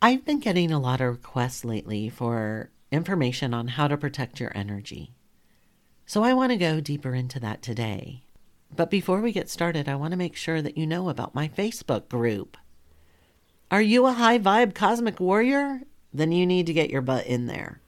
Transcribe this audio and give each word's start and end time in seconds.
I've 0.00 0.24
been 0.24 0.38
getting 0.38 0.70
a 0.70 0.78
lot 0.78 1.00
of 1.00 1.08
requests 1.08 1.64
lately 1.64 2.08
for 2.08 2.70
information 2.92 3.52
on 3.52 3.66
how 3.66 3.88
to 3.88 3.96
protect 3.96 4.38
your 4.38 4.52
energy. 4.54 5.16
So 6.06 6.22
I 6.22 6.34
want 6.34 6.52
to 6.52 6.56
go 6.56 6.80
deeper 6.80 7.16
into 7.16 7.40
that 7.40 7.62
today. 7.62 8.22
But 8.74 8.92
before 8.92 9.20
we 9.20 9.32
get 9.32 9.50
started, 9.50 9.88
I 9.88 9.96
want 9.96 10.12
to 10.12 10.16
make 10.16 10.36
sure 10.36 10.62
that 10.62 10.78
you 10.78 10.86
know 10.86 11.08
about 11.08 11.34
my 11.34 11.48
Facebook 11.48 12.08
group. 12.08 12.56
Are 13.72 13.82
you 13.82 14.06
a 14.06 14.12
high 14.12 14.38
vibe 14.38 14.72
cosmic 14.72 15.18
warrior? 15.18 15.80
Then 16.14 16.30
you 16.30 16.46
need 16.46 16.66
to 16.66 16.72
get 16.72 16.90
your 16.90 17.02
butt 17.02 17.26
in 17.26 17.46
there. 17.46 17.80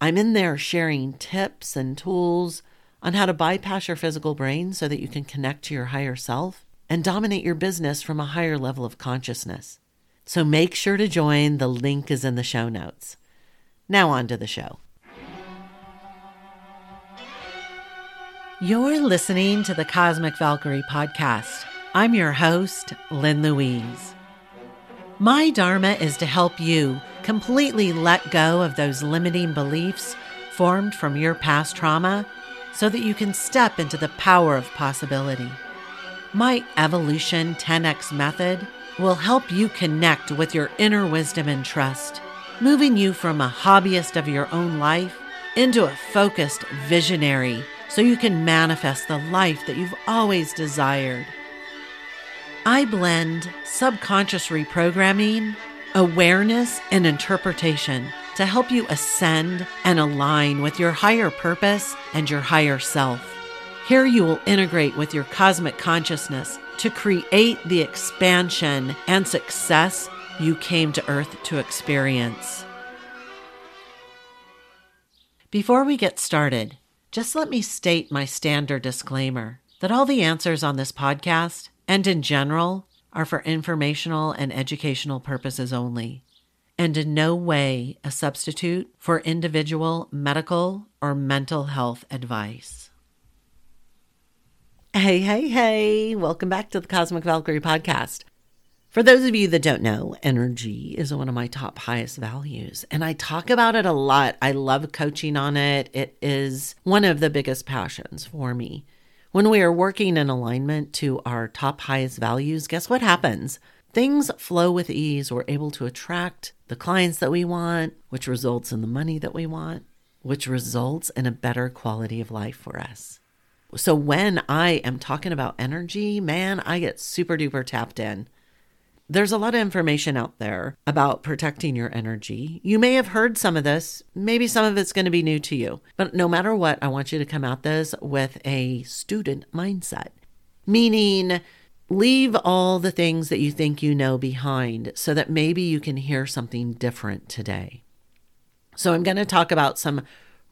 I'm 0.00 0.16
in 0.16 0.34
there 0.34 0.56
sharing 0.56 1.14
tips 1.14 1.74
and 1.74 1.98
tools 1.98 2.62
on 3.02 3.14
how 3.14 3.26
to 3.26 3.34
bypass 3.34 3.88
your 3.88 3.96
physical 3.96 4.36
brain 4.36 4.72
so 4.72 4.86
that 4.86 5.02
you 5.02 5.08
can 5.08 5.24
connect 5.24 5.64
to 5.64 5.74
your 5.74 5.86
higher 5.86 6.14
self 6.14 6.64
and 6.88 7.02
dominate 7.02 7.44
your 7.44 7.56
business 7.56 8.02
from 8.02 8.20
a 8.20 8.24
higher 8.24 8.56
level 8.56 8.84
of 8.84 8.98
consciousness. 8.98 9.80
So 10.26 10.44
make 10.44 10.74
sure 10.74 10.96
to 10.96 11.06
join. 11.06 11.58
The 11.58 11.68
link 11.68 12.10
is 12.10 12.24
in 12.24 12.34
the 12.34 12.42
show 12.42 12.68
notes. 12.68 13.16
Now, 13.88 14.10
on 14.10 14.26
to 14.28 14.36
the 14.36 14.46
show. 14.46 14.78
You're 18.60 19.00
listening 19.00 19.62
to 19.64 19.74
the 19.74 19.84
Cosmic 19.84 20.38
Valkyrie 20.38 20.84
podcast. 20.90 21.66
I'm 21.92 22.14
your 22.14 22.32
host, 22.32 22.94
Lynn 23.10 23.42
Louise. 23.42 24.14
My 25.18 25.50
Dharma 25.50 25.92
is 25.92 26.16
to 26.16 26.26
help 26.26 26.58
you 26.58 27.00
completely 27.22 27.92
let 27.92 28.30
go 28.30 28.62
of 28.62 28.76
those 28.76 29.02
limiting 29.02 29.52
beliefs 29.52 30.16
formed 30.52 30.94
from 30.94 31.16
your 31.16 31.34
past 31.34 31.76
trauma 31.76 32.26
so 32.72 32.88
that 32.88 33.00
you 33.00 33.12
can 33.12 33.34
step 33.34 33.78
into 33.78 33.96
the 33.96 34.08
power 34.10 34.56
of 34.56 34.70
possibility. 34.70 35.50
My 36.32 36.64
Evolution 36.76 37.54
10X 37.56 38.12
method 38.12 38.66
will 38.98 39.14
help 39.14 39.50
you 39.50 39.68
connect 39.68 40.30
with 40.30 40.54
your 40.54 40.70
inner 40.78 41.06
wisdom 41.06 41.48
and 41.48 41.64
trust, 41.64 42.20
moving 42.60 42.96
you 42.96 43.12
from 43.12 43.40
a 43.40 43.48
hobbyist 43.48 44.16
of 44.16 44.28
your 44.28 44.52
own 44.52 44.78
life 44.78 45.18
into 45.56 45.84
a 45.84 45.96
focused 46.12 46.64
visionary 46.86 47.62
so 47.88 48.00
you 48.00 48.16
can 48.16 48.44
manifest 48.44 49.08
the 49.08 49.18
life 49.18 49.66
that 49.66 49.76
you've 49.76 49.94
always 50.06 50.52
desired. 50.52 51.26
I 52.66 52.86
blend 52.86 53.48
subconscious 53.64 54.48
reprogramming, 54.48 55.54
awareness, 55.94 56.80
and 56.90 57.06
interpretation 57.06 58.08
to 58.36 58.46
help 58.46 58.70
you 58.70 58.86
ascend 58.88 59.66
and 59.84 60.00
align 60.00 60.60
with 60.60 60.80
your 60.80 60.90
higher 60.90 61.30
purpose 61.30 61.94
and 62.14 62.28
your 62.28 62.40
higher 62.40 62.78
self. 62.78 63.20
Here 63.86 64.06
you 64.06 64.24
will 64.24 64.40
integrate 64.46 64.96
with 64.96 65.14
your 65.14 65.24
cosmic 65.24 65.78
consciousness 65.78 66.58
to 66.84 66.90
create 66.90 67.58
the 67.64 67.80
expansion 67.80 68.94
and 69.06 69.26
success 69.26 70.10
you 70.38 70.54
came 70.56 70.92
to 70.92 71.10
Earth 71.10 71.42
to 71.42 71.56
experience. 71.56 72.62
Before 75.50 75.82
we 75.82 75.96
get 75.96 76.18
started, 76.18 76.76
just 77.10 77.34
let 77.34 77.48
me 77.48 77.62
state 77.62 78.12
my 78.12 78.26
standard 78.26 78.82
disclaimer 78.82 79.62
that 79.80 79.90
all 79.90 80.04
the 80.04 80.20
answers 80.20 80.62
on 80.62 80.76
this 80.76 80.92
podcast 80.92 81.70
and 81.88 82.06
in 82.06 82.20
general 82.20 82.86
are 83.14 83.24
for 83.24 83.40
informational 83.44 84.32
and 84.32 84.52
educational 84.52 85.20
purposes 85.20 85.72
only, 85.72 86.22
and 86.76 86.98
in 86.98 87.14
no 87.14 87.34
way 87.34 87.96
a 88.04 88.10
substitute 88.10 88.92
for 88.98 89.20
individual 89.20 90.08
medical 90.12 90.88
or 91.00 91.14
mental 91.14 91.64
health 91.64 92.04
advice. 92.10 92.90
Hey, 95.04 95.20
hey, 95.20 95.48
hey, 95.48 96.14
welcome 96.14 96.48
back 96.48 96.70
to 96.70 96.80
the 96.80 96.88
Cosmic 96.88 97.24
Valkyrie 97.24 97.60
podcast. 97.60 98.22
For 98.88 99.02
those 99.02 99.26
of 99.26 99.34
you 99.34 99.48
that 99.48 99.60
don't 99.60 99.82
know, 99.82 100.16
energy 100.22 100.94
is 100.96 101.12
one 101.12 101.28
of 101.28 101.34
my 101.34 101.46
top 101.46 101.78
highest 101.80 102.16
values, 102.16 102.86
and 102.90 103.04
I 103.04 103.12
talk 103.12 103.50
about 103.50 103.74
it 103.74 103.84
a 103.84 103.92
lot. 103.92 104.36
I 104.40 104.52
love 104.52 104.92
coaching 104.92 105.36
on 105.36 105.58
it. 105.58 105.90
It 105.92 106.16
is 106.22 106.74
one 106.84 107.04
of 107.04 107.20
the 107.20 107.28
biggest 107.28 107.66
passions 107.66 108.24
for 108.24 108.54
me. 108.54 108.86
When 109.30 109.50
we 109.50 109.60
are 109.60 109.70
working 109.70 110.16
in 110.16 110.30
alignment 110.30 110.94
to 110.94 111.20
our 111.26 111.48
top 111.48 111.82
highest 111.82 112.16
values, 112.16 112.66
guess 112.66 112.88
what 112.88 113.02
happens? 113.02 113.58
Things 113.92 114.30
flow 114.38 114.72
with 114.72 114.88
ease. 114.88 115.30
We're 115.30 115.44
able 115.48 115.70
to 115.72 115.84
attract 115.84 116.54
the 116.68 116.76
clients 116.76 117.18
that 117.18 117.30
we 117.30 117.44
want, 117.44 117.92
which 118.08 118.26
results 118.26 118.72
in 118.72 118.80
the 118.80 118.86
money 118.86 119.18
that 119.18 119.34
we 119.34 119.44
want, 119.44 119.84
which 120.22 120.46
results 120.46 121.10
in 121.10 121.26
a 121.26 121.30
better 121.30 121.68
quality 121.68 122.22
of 122.22 122.30
life 122.30 122.56
for 122.56 122.80
us. 122.80 123.20
So 123.76 123.94
when 123.94 124.42
I 124.48 124.72
am 124.84 124.98
talking 124.98 125.32
about 125.32 125.56
energy, 125.58 126.20
man, 126.20 126.60
I 126.60 126.78
get 126.78 127.00
super 127.00 127.36
duper 127.36 127.64
tapped 127.64 127.98
in. 127.98 128.28
There's 129.08 129.32
a 129.32 129.38
lot 129.38 129.54
of 129.54 129.60
information 129.60 130.16
out 130.16 130.38
there 130.38 130.78
about 130.86 131.22
protecting 131.22 131.76
your 131.76 131.94
energy. 131.94 132.60
You 132.62 132.78
may 132.78 132.94
have 132.94 133.08
heard 133.08 133.36
some 133.36 133.56
of 133.56 133.64
this. 133.64 134.02
Maybe 134.14 134.46
some 134.46 134.64
of 134.64 134.78
it's 134.78 134.92
going 134.92 135.04
to 135.04 135.10
be 135.10 135.22
new 135.22 135.38
to 135.40 135.56
you. 135.56 135.80
But 135.96 136.14
no 136.14 136.26
matter 136.26 136.54
what, 136.54 136.78
I 136.80 136.88
want 136.88 137.12
you 137.12 137.18
to 137.18 137.26
come 137.26 137.44
at 137.44 137.64
this 137.64 137.94
with 138.00 138.38
a 138.44 138.82
student 138.84 139.44
mindset, 139.52 140.08
meaning 140.66 141.40
leave 141.90 142.34
all 142.44 142.78
the 142.78 142.90
things 142.90 143.28
that 143.28 143.40
you 143.40 143.52
think 143.52 143.82
you 143.82 143.94
know 143.94 144.16
behind 144.16 144.92
so 144.94 145.12
that 145.12 145.28
maybe 145.28 145.62
you 145.62 145.80
can 145.80 145.98
hear 145.98 146.24
something 146.24 146.72
different 146.72 147.28
today. 147.28 147.82
So, 148.76 148.92
I'm 148.92 149.02
going 149.02 149.18
to 149.18 149.26
talk 149.26 149.52
about 149.52 149.78
some 149.78 150.02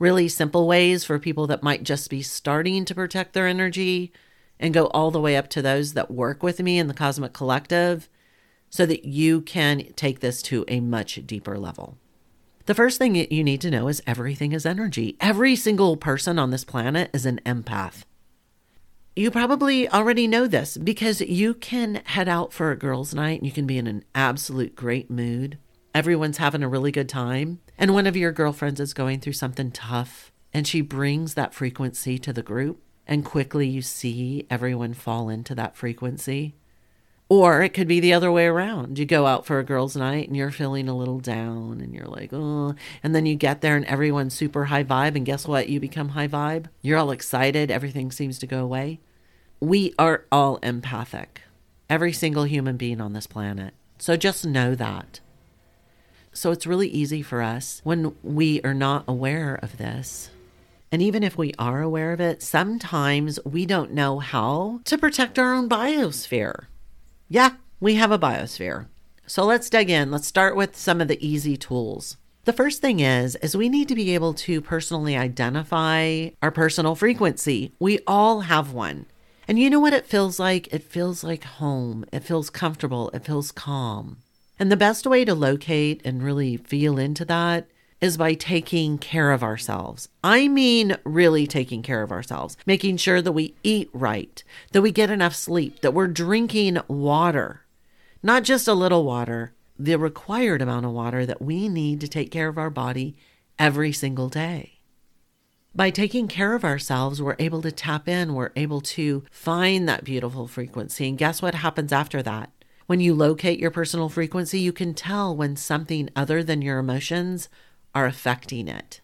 really 0.03 0.27
simple 0.27 0.67
ways 0.67 1.05
for 1.05 1.21
people 1.21 1.47
that 1.47 1.63
might 1.63 1.85
just 1.85 2.11
be 2.11 2.21
starting 2.23 2.85
to 2.85 2.93
protect 2.95 3.35
their 3.35 3.47
energy 3.47 4.13
and 4.59 4.75
go 4.75 4.87
all 4.87 5.13
the 5.13 5.21
way 5.21 5.37
up 5.37 5.49
to 5.49 5.63
those 5.63 5.93
that 5.95 6.11
work 6.11 6.43
with 6.43 6.59
me 6.59 6.77
in 6.77 6.89
the 6.89 6.95
Cosmic 6.95 7.33
Collective 7.33 8.09
so 8.69 8.85
that 8.85 9.05
you 9.05 9.41
can 9.43 9.93
take 9.95 10.19
this 10.19 10.43
to 10.43 10.65
a 10.67 10.81
much 10.81 11.25
deeper 11.25 11.57
level. 11.57 11.97
The 12.67 12.75
first 12.75 12.99
thing 12.99 13.15
you 13.15 13.45
need 13.45 13.61
to 13.61 13.71
know 13.71 13.87
is 13.87 14.03
everything 14.05 14.51
is 14.51 14.67
energy. 14.67 15.17
Every 15.21 15.55
single 15.55 15.97
person 15.97 16.37
on 16.37 16.51
this 16.51 16.65
planet 16.65 17.09
is 17.13 17.25
an 17.25 17.41
empath. 17.47 18.03
You 19.15 19.31
probably 19.31 19.89
already 19.89 20.27
know 20.27 20.49
this 20.49 20.77
because 20.79 21.21
you 21.21 21.55
can 21.55 22.03
head 22.07 22.29
out 22.29 22.53
for 22.53 22.73
a 22.73 22.79
girls' 22.79 23.15
night 23.15 23.39
and 23.39 23.47
you 23.47 23.53
can 23.53 23.69
be 23.69 23.79
in 23.79 23.87
an 23.87 24.05
absolute 24.17 24.75
great 24.75 25.11
mood. 25.11 25.59
Everyone's 25.95 26.39
having 26.39 26.65
a 26.65 26.69
really 26.69 26.91
good 26.91 27.09
time. 27.09 27.61
And 27.79 27.95
one 27.95 28.07
of 28.07 28.17
your 28.17 28.33
girlfriends 28.33 28.81
is 28.81 28.95
going 28.95 29.21
through 29.21 29.33
something 29.33 29.71
tough 29.71 30.33
and 30.53 30.67
she 30.67 30.81
brings 30.81 31.35
that 31.35 31.55
frequency 31.55 32.19
to 32.19 32.33
the 32.33 32.43
group. 32.43 32.83
And 33.07 33.25
quickly 33.25 33.67
you 33.67 33.83
see 33.83 34.47
everyone 34.49 34.95
fall 34.95 35.29
into 35.29 35.55
that 35.57 35.77
frequency. 35.77 36.55
Or 37.29 37.63
it 37.63 37.73
could 37.73 37.89
be 37.89 37.99
the 37.99 38.13
other 38.13 38.31
way 38.31 38.47
around. 38.47 38.99
You 38.99 39.07
go 39.07 39.27
out 39.27 39.47
for 39.47 39.59
a 39.59 39.65
girls' 39.65 39.97
night 39.97 40.29
and 40.29 40.37
you're 40.37 40.51
feeling 40.51 40.89
a 40.89 40.97
little 40.97 41.19
down 41.19 41.81
and 41.81 41.95
you're 41.95 42.07
like, 42.07 42.31
oh. 42.33 42.75
And 43.03 43.15
then 43.15 43.25
you 43.25 43.35
get 43.35 43.63
there 43.63 43.75
and 43.75 43.87
everyone's 43.87 44.35
super 44.35 44.67
high 44.67 44.85
vibe. 44.85 45.17
And 45.17 45.25
guess 45.25 45.49
what? 45.49 45.69
You 45.69 45.81
become 45.81 46.11
high 46.11 46.29
vibe. 46.29 46.67
You're 46.83 46.99
all 46.99 47.11
excited. 47.11 47.71
Everything 47.71 48.13
seems 48.13 48.39
to 48.41 48.47
go 48.47 48.63
away. 48.63 49.01
We 49.61 49.95
are 49.99 50.27
all 50.31 50.59
empathic, 50.59 51.41
every 51.89 52.13
single 52.13 52.45
human 52.45 52.77
being 52.77 53.01
on 53.01 53.15
this 53.15 53.27
planet. 53.27 53.75
So 53.99 54.17
just 54.17 54.45
know 54.45 54.75
that. 54.75 55.21
So 56.33 56.51
it's 56.51 56.67
really 56.67 56.89
easy 56.89 57.23
for 57.23 57.43
us 57.43 57.81
when 57.85 58.15
we 58.23 58.61
are 58.63 58.75
not 58.75 59.05
aware 59.07 59.59
of 59.63 59.79
this. 59.79 60.31
And 60.91 61.01
even 61.01 61.23
if 61.23 61.39
we 61.39 61.55
are 61.59 61.81
aware 61.81 62.13
of 62.13 62.21
it, 62.21 62.43
sometimes 62.43 63.39
we 63.45 63.65
don't 63.65 63.93
know 63.93 64.19
how 64.19 64.81
to 64.85 64.99
protect 64.99 65.39
our 65.39 65.55
own 65.55 65.69
biosphere. 65.69 66.67
Yeah, 67.29 67.53
we 67.81 67.95
have 67.95 68.13
a 68.13 68.19
biosphere. 68.19 68.87
So 69.27 69.45
let's 69.45 69.71
dig 69.71 69.89
in. 69.89 70.11
Let's 70.11 70.27
start 70.27 70.57
with 70.57 70.77
some 70.77 71.01
of 71.01 71.09
the 71.09 71.27
easy 71.27 71.57
tools. 71.57 72.19
The 72.45 72.53
first 72.53 72.81
thing 72.81 73.01
is 73.01 73.37
is 73.37 73.57
we 73.57 73.69
need 73.69 73.89
to 73.89 73.95
be 73.95 74.15
able 74.15 74.35
to 74.35 74.61
personally 74.61 75.17
identify 75.17 76.31
our 76.43 76.51
personal 76.51 76.95
frequency. 76.95 77.73
We 77.79 78.01
all 78.07 78.41
have 78.41 78.73
one. 78.73 79.07
And 79.49 79.59
you 79.59 79.71
know 79.71 79.81
what 79.81 79.93
it 79.93 80.07
feels 80.07 80.39
like? 80.39 80.73
It 80.73 80.83
feels 80.83 81.23
like 81.23 81.45
home. 81.45 82.05
It 82.13 82.25
feels 82.25 82.51
comfortable. 82.51 83.11
It 83.15 83.25
feels 83.25 83.53
calm. 83.53 84.19
And 84.63 84.71
the 84.71 84.77
best 84.77 85.09
way 85.09 85.25
to 85.25 85.35
locate 85.35 86.01
and 86.05 86.23
really 86.23 86.57
feel 86.57 86.97
into 86.97 87.25
that 87.25 87.67
is 88.01 88.17
by 88.17 88.35
taking 88.35 88.97
care 88.97 89.33
of 89.33 89.43
ourselves. 89.43 90.09
I 90.23 90.47
mean, 90.47 90.97
really 91.03 91.49
taking 91.49 91.83
care 91.83 92.01
of 92.01 92.13
ourselves, 92.13 92.57
making 92.65 92.99
sure 92.99 93.21
that 93.21 93.33
we 93.33 93.57
eat 93.65 93.91
right, 93.93 94.41
that 94.71 94.81
we 94.81 94.93
get 94.93 95.11
enough 95.11 95.35
sleep, 95.35 95.81
that 95.81 95.95
we're 95.95 96.07
drinking 96.07 96.79
water, 96.87 97.63
not 98.23 98.45
just 98.45 98.69
a 98.69 98.75
little 98.75 99.03
water, 99.03 99.53
the 99.81 99.97
required 99.97 100.63
amount 100.63 100.87
of 100.87 100.93
water 100.93 101.27
that 101.27 101.43
we 101.43 101.69
need 101.69 102.01
to 102.01 102.07
take 102.07 102.31
care 102.31 102.47
of 102.47 102.57
our 102.57 102.71
body 102.71 103.17
every 103.59 103.91
single 103.91 104.29
day. 104.29 104.79
By 105.75 105.91
taking 105.91 106.29
care 106.29 106.55
of 106.55 106.65
ourselves, 106.65 107.21
we're 107.21 107.35
able 107.41 107.63
to 107.63 107.73
tap 107.73 108.09
in, 108.09 108.35
we're 108.35 108.53
able 108.55 108.81
to 108.81 109.25
find 109.29 109.89
that 109.89 110.05
beautiful 110.05 110.47
frequency. 110.47 111.09
And 111.09 111.19
guess 111.19 111.43
what 111.43 111.57
happens 111.57 111.93
after 111.93 112.23
that? 112.23 112.53
When 112.87 113.01
you 113.01 113.15
locate 113.15 113.61
your 113.61 113.71
personal 113.71 114.09
frequency, 114.09 114.59
you 114.59 114.73
can 114.73 114.95
tell 114.95 115.35
when 115.37 115.57
something 115.57 116.11
other 116.17 116.43
than 116.43 116.63
your 116.63 116.79
emotions 116.79 117.49
are 117.95 118.07
affecting 118.07 118.69
it. 118.69 119.01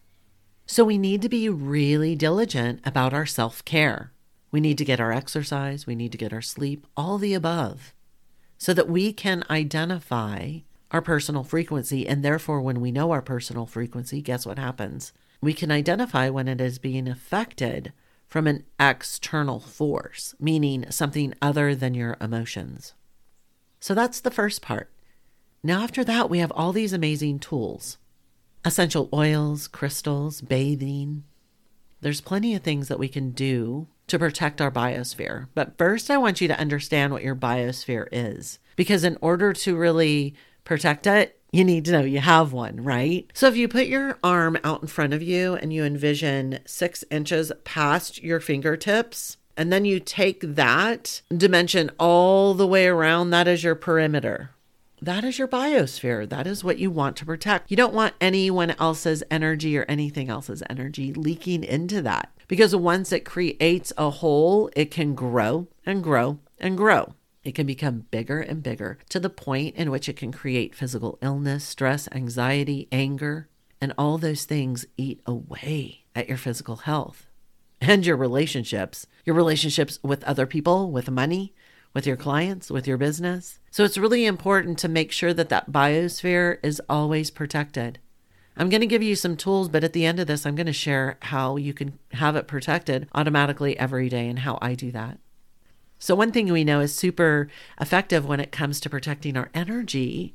So 0.66 0.84
we 0.84 0.98
need 0.98 1.22
to 1.22 1.28
be 1.28 1.48
really 1.48 2.14
diligent 2.16 2.80
about 2.84 3.14
our 3.14 3.26
self 3.26 3.64
care. 3.64 4.12
We 4.50 4.60
need 4.60 4.78
to 4.78 4.84
get 4.84 5.00
our 5.00 5.12
exercise, 5.12 5.86
we 5.86 5.94
need 5.94 6.12
to 6.12 6.18
get 6.18 6.32
our 6.32 6.42
sleep, 6.42 6.86
all 6.96 7.18
the 7.18 7.34
above, 7.34 7.94
so 8.56 8.74
that 8.74 8.88
we 8.88 9.12
can 9.12 9.44
identify 9.50 10.58
our 10.90 11.02
personal 11.02 11.44
frequency. 11.44 12.06
And 12.06 12.24
therefore, 12.24 12.60
when 12.60 12.80
we 12.80 12.90
know 12.90 13.10
our 13.10 13.22
personal 13.22 13.66
frequency, 13.66 14.22
guess 14.22 14.46
what 14.46 14.58
happens? 14.58 15.12
We 15.40 15.52
can 15.52 15.70
identify 15.70 16.30
when 16.30 16.48
it 16.48 16.60
is 16.60 16.78
being 16.78 17.08
affected 17.08 17.92
from 18.26 18.46
an 18.46 18.64
external 18.80 19.60
force, 19.60 20.34
meaning 20.40 20.90
something 20.90 21.34
other 21.40 21.74
than 21.74 21.94
your 21.94 22.16
emotions. 22.20 22.94
So 23.80 23.94
that's 23.94 24.20
the 24.20 24.30
first 24.30 24.62
part. 24.62 24.90
Now, 25.62 25.82
after 25.82 26.04
that, 26.04 26.30
we 26.30 26.38
have 26.38 26.52
all 26.52 26.72
these 26.72 26.92
amazing 26.92 27.38
tools 27.40 27.98
essential 28.64 29.08
oils, 29.12 29.68
crystals, 29.68 30.40
bathing. 30.40 31.24
There's 32.00 32.20
plenty 32.20 32.54
of 32.54 32.62
things 32.62 32.88
that 32.88 32.98
we 32.98 33.08
can 33.08 33.30
do 33.30 33.86
to 34.08 34.18
protect 34.18 34.60
our 34.60 34.70
biosphere. 34.70 35.48
But 35.54 35.78
first, 35.78 36.10
I 36.10 36.18
want 36.18 36.40
you 36.40 36.48
to 36.48 36.58
understand 36.58 37.12
what 37.12 37.22
your 37.22 37.36
biosphere 37.36 38.08
is. 38.12 38.58
Because 38.76 39.04
in 39.04 39.16
order 39.20 39.52
to 39.52 39.76
really 39.76 40.34
protect 40.64 41.06
it, 41.06 41.40
you 41.50 41.64
need 41.64 41.86
to 41.86 41.92
know 41.92 42.00
you 42.00 42.18
have 42.18 42.52
one, 42.52 42.82
right? 42.82 43.30
So 43.32 43.48
if 43.48 43.56
you 43.56 43.68
put 43.68 43.86
your 43.86 44.18
arm 44.22 44.58
out 44.64 44.82
in 44.82 44.88
front 44.88 45.14
of 45.14 45.22
you 45.22 45.54
and 45.54 45.72
you 45.72 45.84
envision 45.84 46.58
six 46.66 47.04
inches 47.10 47.52
past 47.64 48.22
your 48.22 48.40
fingertips, 48.40 49.38
and 49.58 49.72
then 49.72 49.84
you 49.84 49.98
take 49.98 50.40
that 50.40 51.20
dimension 51.36 51.90
all 51.98 52.54
the 52.54 52.66
way 52.66 52.86
around, 52.86 53.30
that 53.30 53.48
is 53.48 53.64
your 53.64 53.74
perimeter. 53.74 54.50
That 55.02 55.24
is 55.24 55.38
your 55.38 55.48
biosphere. 55.48 56.28
That 56.28 56.46
is 56.46 56.62
what 56.62 56.78
you 56.78 56.90
want 56.90 57.16
to 57.16 57.26
protect. 57.26 57.70
You 57.70 57.76
don't 57.76 57.94
want 57.94 58.14
anyone 58.20 58.70
else's 58.78 59.24
energy 59.30 59.76
or 59.76 59.84
anything 59.88 60.28
else's 60.28 60.62
energy 60.70 61.12
leaking 61.12 61.64
into 61.64 62.00
that 62.02 62.30
because 62.46 62.74
once 62.74 63.12
it 63.12 63.24
creates 63.24 63.92
a 63.98 64.10
hole, 64.10 64.70
it 64.76 64.92
can 64.92 65.14
grow 65.14 65.66
and 65.84 66.02
grow 66.02 66.38
and 66.58 66.76
grow. 66.76 67.14
It 67.42 67.54
can 67.54 67.66
become 67.66 68.06
bigger 68.10 68.40
and 68.40 68.62
bigger 68.62 68.98
to 69.08 69.18
the 69.18 69.30
point 69.30 69.74
in 69.74 69.90
which 69.90 70.08
it 70.08 70.16
can 70.16 70.32
create 70.32 70.74
physical 70.74 71.18
illness, 71.20 71.64
stress, 71.64 72.08
anxiety, 72.12 72.86
anger, 72.92 73.48
and 73.80 73.92
all 73.98 74.18
those 74.18 74.44
things 74.44 74.86
eat 74.96 75.20
away 75.26 76.04
at 76.14 76.28
your 76.28 76.38
physical 76.38 76.76
health 76.76 77.27
and 77.80 78.04
your 78.04 78.16
relationships, 78.16 79.06
your 79.24 79.36
relationships 79.36 79.98
with 80.02 80.24
other 80.24 80.46
people, 80.46 80.90
with 80.90 81.10
money, 81.10 81.54
with 81.94 82.06
your 82.06 82.16
clients, 82.16 82.70
with 82.70 82.86
your 82.86 82.96
business. 82.96 83.58
So 83.70 83.84
it's 83.84 83.98
really 83.98 84.24
important 84.24 84.78
to 84.80 84.88
make 84.88 85.12
sure 85.12 85.34
that 85.34 85.48
that 85.48 85.70
biosphere 85.72 86.58
is 86.62 86.82
always 86.88 87.30
protected. 87.30 87.98
I'm 88.56 88.68
going 88.68 88.80
to 88.80 88.86
give 88.88 89.02
you 89.02 89.14
some 89.14 89.36
tools, 89.36 89.68
but 89.68 89.84
at 89.84 89.92
the 89.92 90.04
end 90.04 90.18
of 90.18 90.26
this, 90.26 90.44
I'm 90.44 90.56
going 90.56 90.66
to 90.66 90.72
share 90.72 91.16
how 91.22 91.56
you 91.56 91.72
can 91.72 91.98
have 92.12 92.34
it 92.34 92.48
protected 92.48 93.08
automatically 93.14 93.78
every 93.78 94.08
day 94.08 94.28
and 94.28 94.40
how 94.40 94.58
I 94.60 94.74
do 94.74 94.90
that. 94.90 95.18
So, 96.00 96.14
one 96.14 96.32
thing 96.32 96.52
we 96.52 96.64
know 96.64 96.80
is 96.80 96.94
super 96.94 97.48
effective 97.80 98.26
when 98.26 98.40
it 98.40 98.52
comes 98.52 98.80
to 98.80 98.90
protecting 98.90 99.36
our 99.36 99.50
energy 99.54 100.34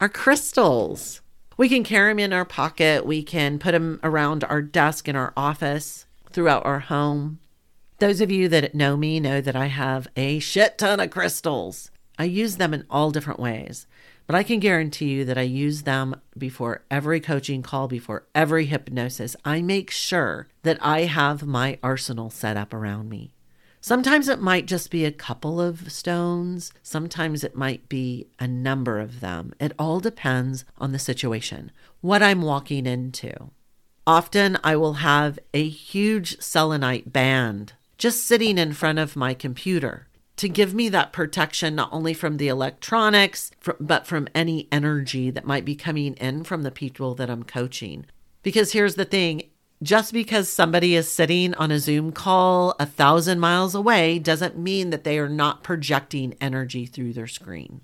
are 0.00 0.08
crystals. 0.08 1.20
We 1.56 1.68
can 1.68 1.84
carry 1.84 2.10
them 2.12 2.18
in 2.18 2.32
our 2.32 2.44
pocket, 2.44 3.06
we 3.06 3.22
can 3.22 3.58
put 3.58 3.72
them 3.72 4.00
around 4.02 4.44
our 4.44 4.62
desk 4.62 5.08
in 5.08 5.14
our 5.14 5.32
office, 5.36 6.06
throughout 6.34 6.66
our 6.66 6.80
home. 6.80 7.38
Those 8.00 8.20
of 8.20 8.30
you 8.30 8.48
that 8.48 8.74
know 8.74 8.96
me 8.96 9.20
know 9.20 9.40
that 9.40 9.56
I 9.56 9.66
have 9.66 10.08
a 10.16 10.40
shit 10.40 10.76
ton 10.76 11.00
of 11.00 11.10
crystals. 11.10 11.90
I 12.18 12.24
use 12.24 12.56
them 12.56 12.74
in 12.74 12.84
all 12.90 13.12
different 13.12 13.40
ways, 13.40 13.86
but 14.26 14.34
I 14.34 14.42
can 14.42 14.58
guarantee 14.58 15.10
you 15.10 15.24
that 15.24 15.38
I 15.38 15.42
use 15.42 15.82
them 15.82 16.20
before 16.36 16.82
every 16.90 17.20
coaching 17.20 17.62
call, 17.62 17.86
before 17.86 18.26
every 18.34 18.66
hypnosis. 18.66 19.36
I 19.44 19.62
make 19.62 19.90
sure 19.90 20.48
that 20.64 20.78
I 20.82 21.02
have 21.02 21.46
my 21.46 21.78
arsenal 21.82 22.30
set 22.30 22.56
up 22.56 22.74
around 22.74 23.08
me. 23.08 23.32
Sometimes 23.80 24.28
it 24.28 24.40
might 24.40 24.66
just 24.66 24.90
be 24.90 25.04
a 25.04 25.12
couple 25.12 25.60
of 25.60 25.92
stones. 25.92 26.72
Sometimes 26.82 27.44
it 27.44 27.54
might 27.54 27.88
be 27.88 28.26
a 28.40 28.48
number 28.48 28.98
of 28.98 29.20
them. 29.20 29.52
It 29.60 29.72
all 29.78 30.00
depends 30.00 30.64
on 30.78 30.92
the 30.92 30.98
situation, 30.98 31.70
what 32.00 32.22
I'm 32.22 32.42
walking 32.42 32.86
into. 32.86 33.50
Often 34.06 34.58
I 34.62 34.76
will 34.76 34.94
have 34.94 35.38
a 35.54 35.66
huge 35.66 36.38
selenite 36.38 37.10
band 37.10 37.72
just 37.96 38.26
sitting 38.26 38.58
in 38.58 38.74
front 38.74 38.98
of 38.98 39.16
my 39.16 39.32
computer 39.32 40.08
to 40.36 40.48
give 40.48 40.74
me 40.74 40.90
that 40.90 41.12
protection 41.12 41.74
not 41.74 41.88
only 41.90 42.12
from 42.12 42.36
the 42.36 42.48
electronics, 42.48 43.50
but 43.80 44.06
from 44.06 44.28
any 44.34 44.68
energy 44.70 45.30
that 45.30 45.46
might 45.46 45.64
be 45.64 45.74
coming 45.74 46.14
in 46.14 46.44
from 46.44 46.62
the 46.62 46.70
people 46.70 47.14
that 47.14 47.30
I'm 47.30 47.44
coaching. 47.44 48.04
Because 48.42 48.72
here's 48.72 48.96
the 48.96 49.06
thing 49.06 49.44
just 49.82 50.12
because 50.12 50.52
somebody 50.52 50.94
is 50.94 51.10
sitting 51.10 51.54
on 51.54 51.70
a 51.70 51.78
Zoom 51.78 52.12
call 52.12 52.74
a 52.78 52.86
thousand 52.86 53.40
miles 53.40 53.74
away 53.74 54.18
doesn't 54.18 54.58
mean 54.58 54.90
that 54.90 55.04
they 55.04 55.18
are 55.18 55.28
not 55.30 55.62
projecting 55.62 56.34
energy 56.42 56.84
through 56.84 57.14
their 57.14 57.26
screen. 57.26 57.80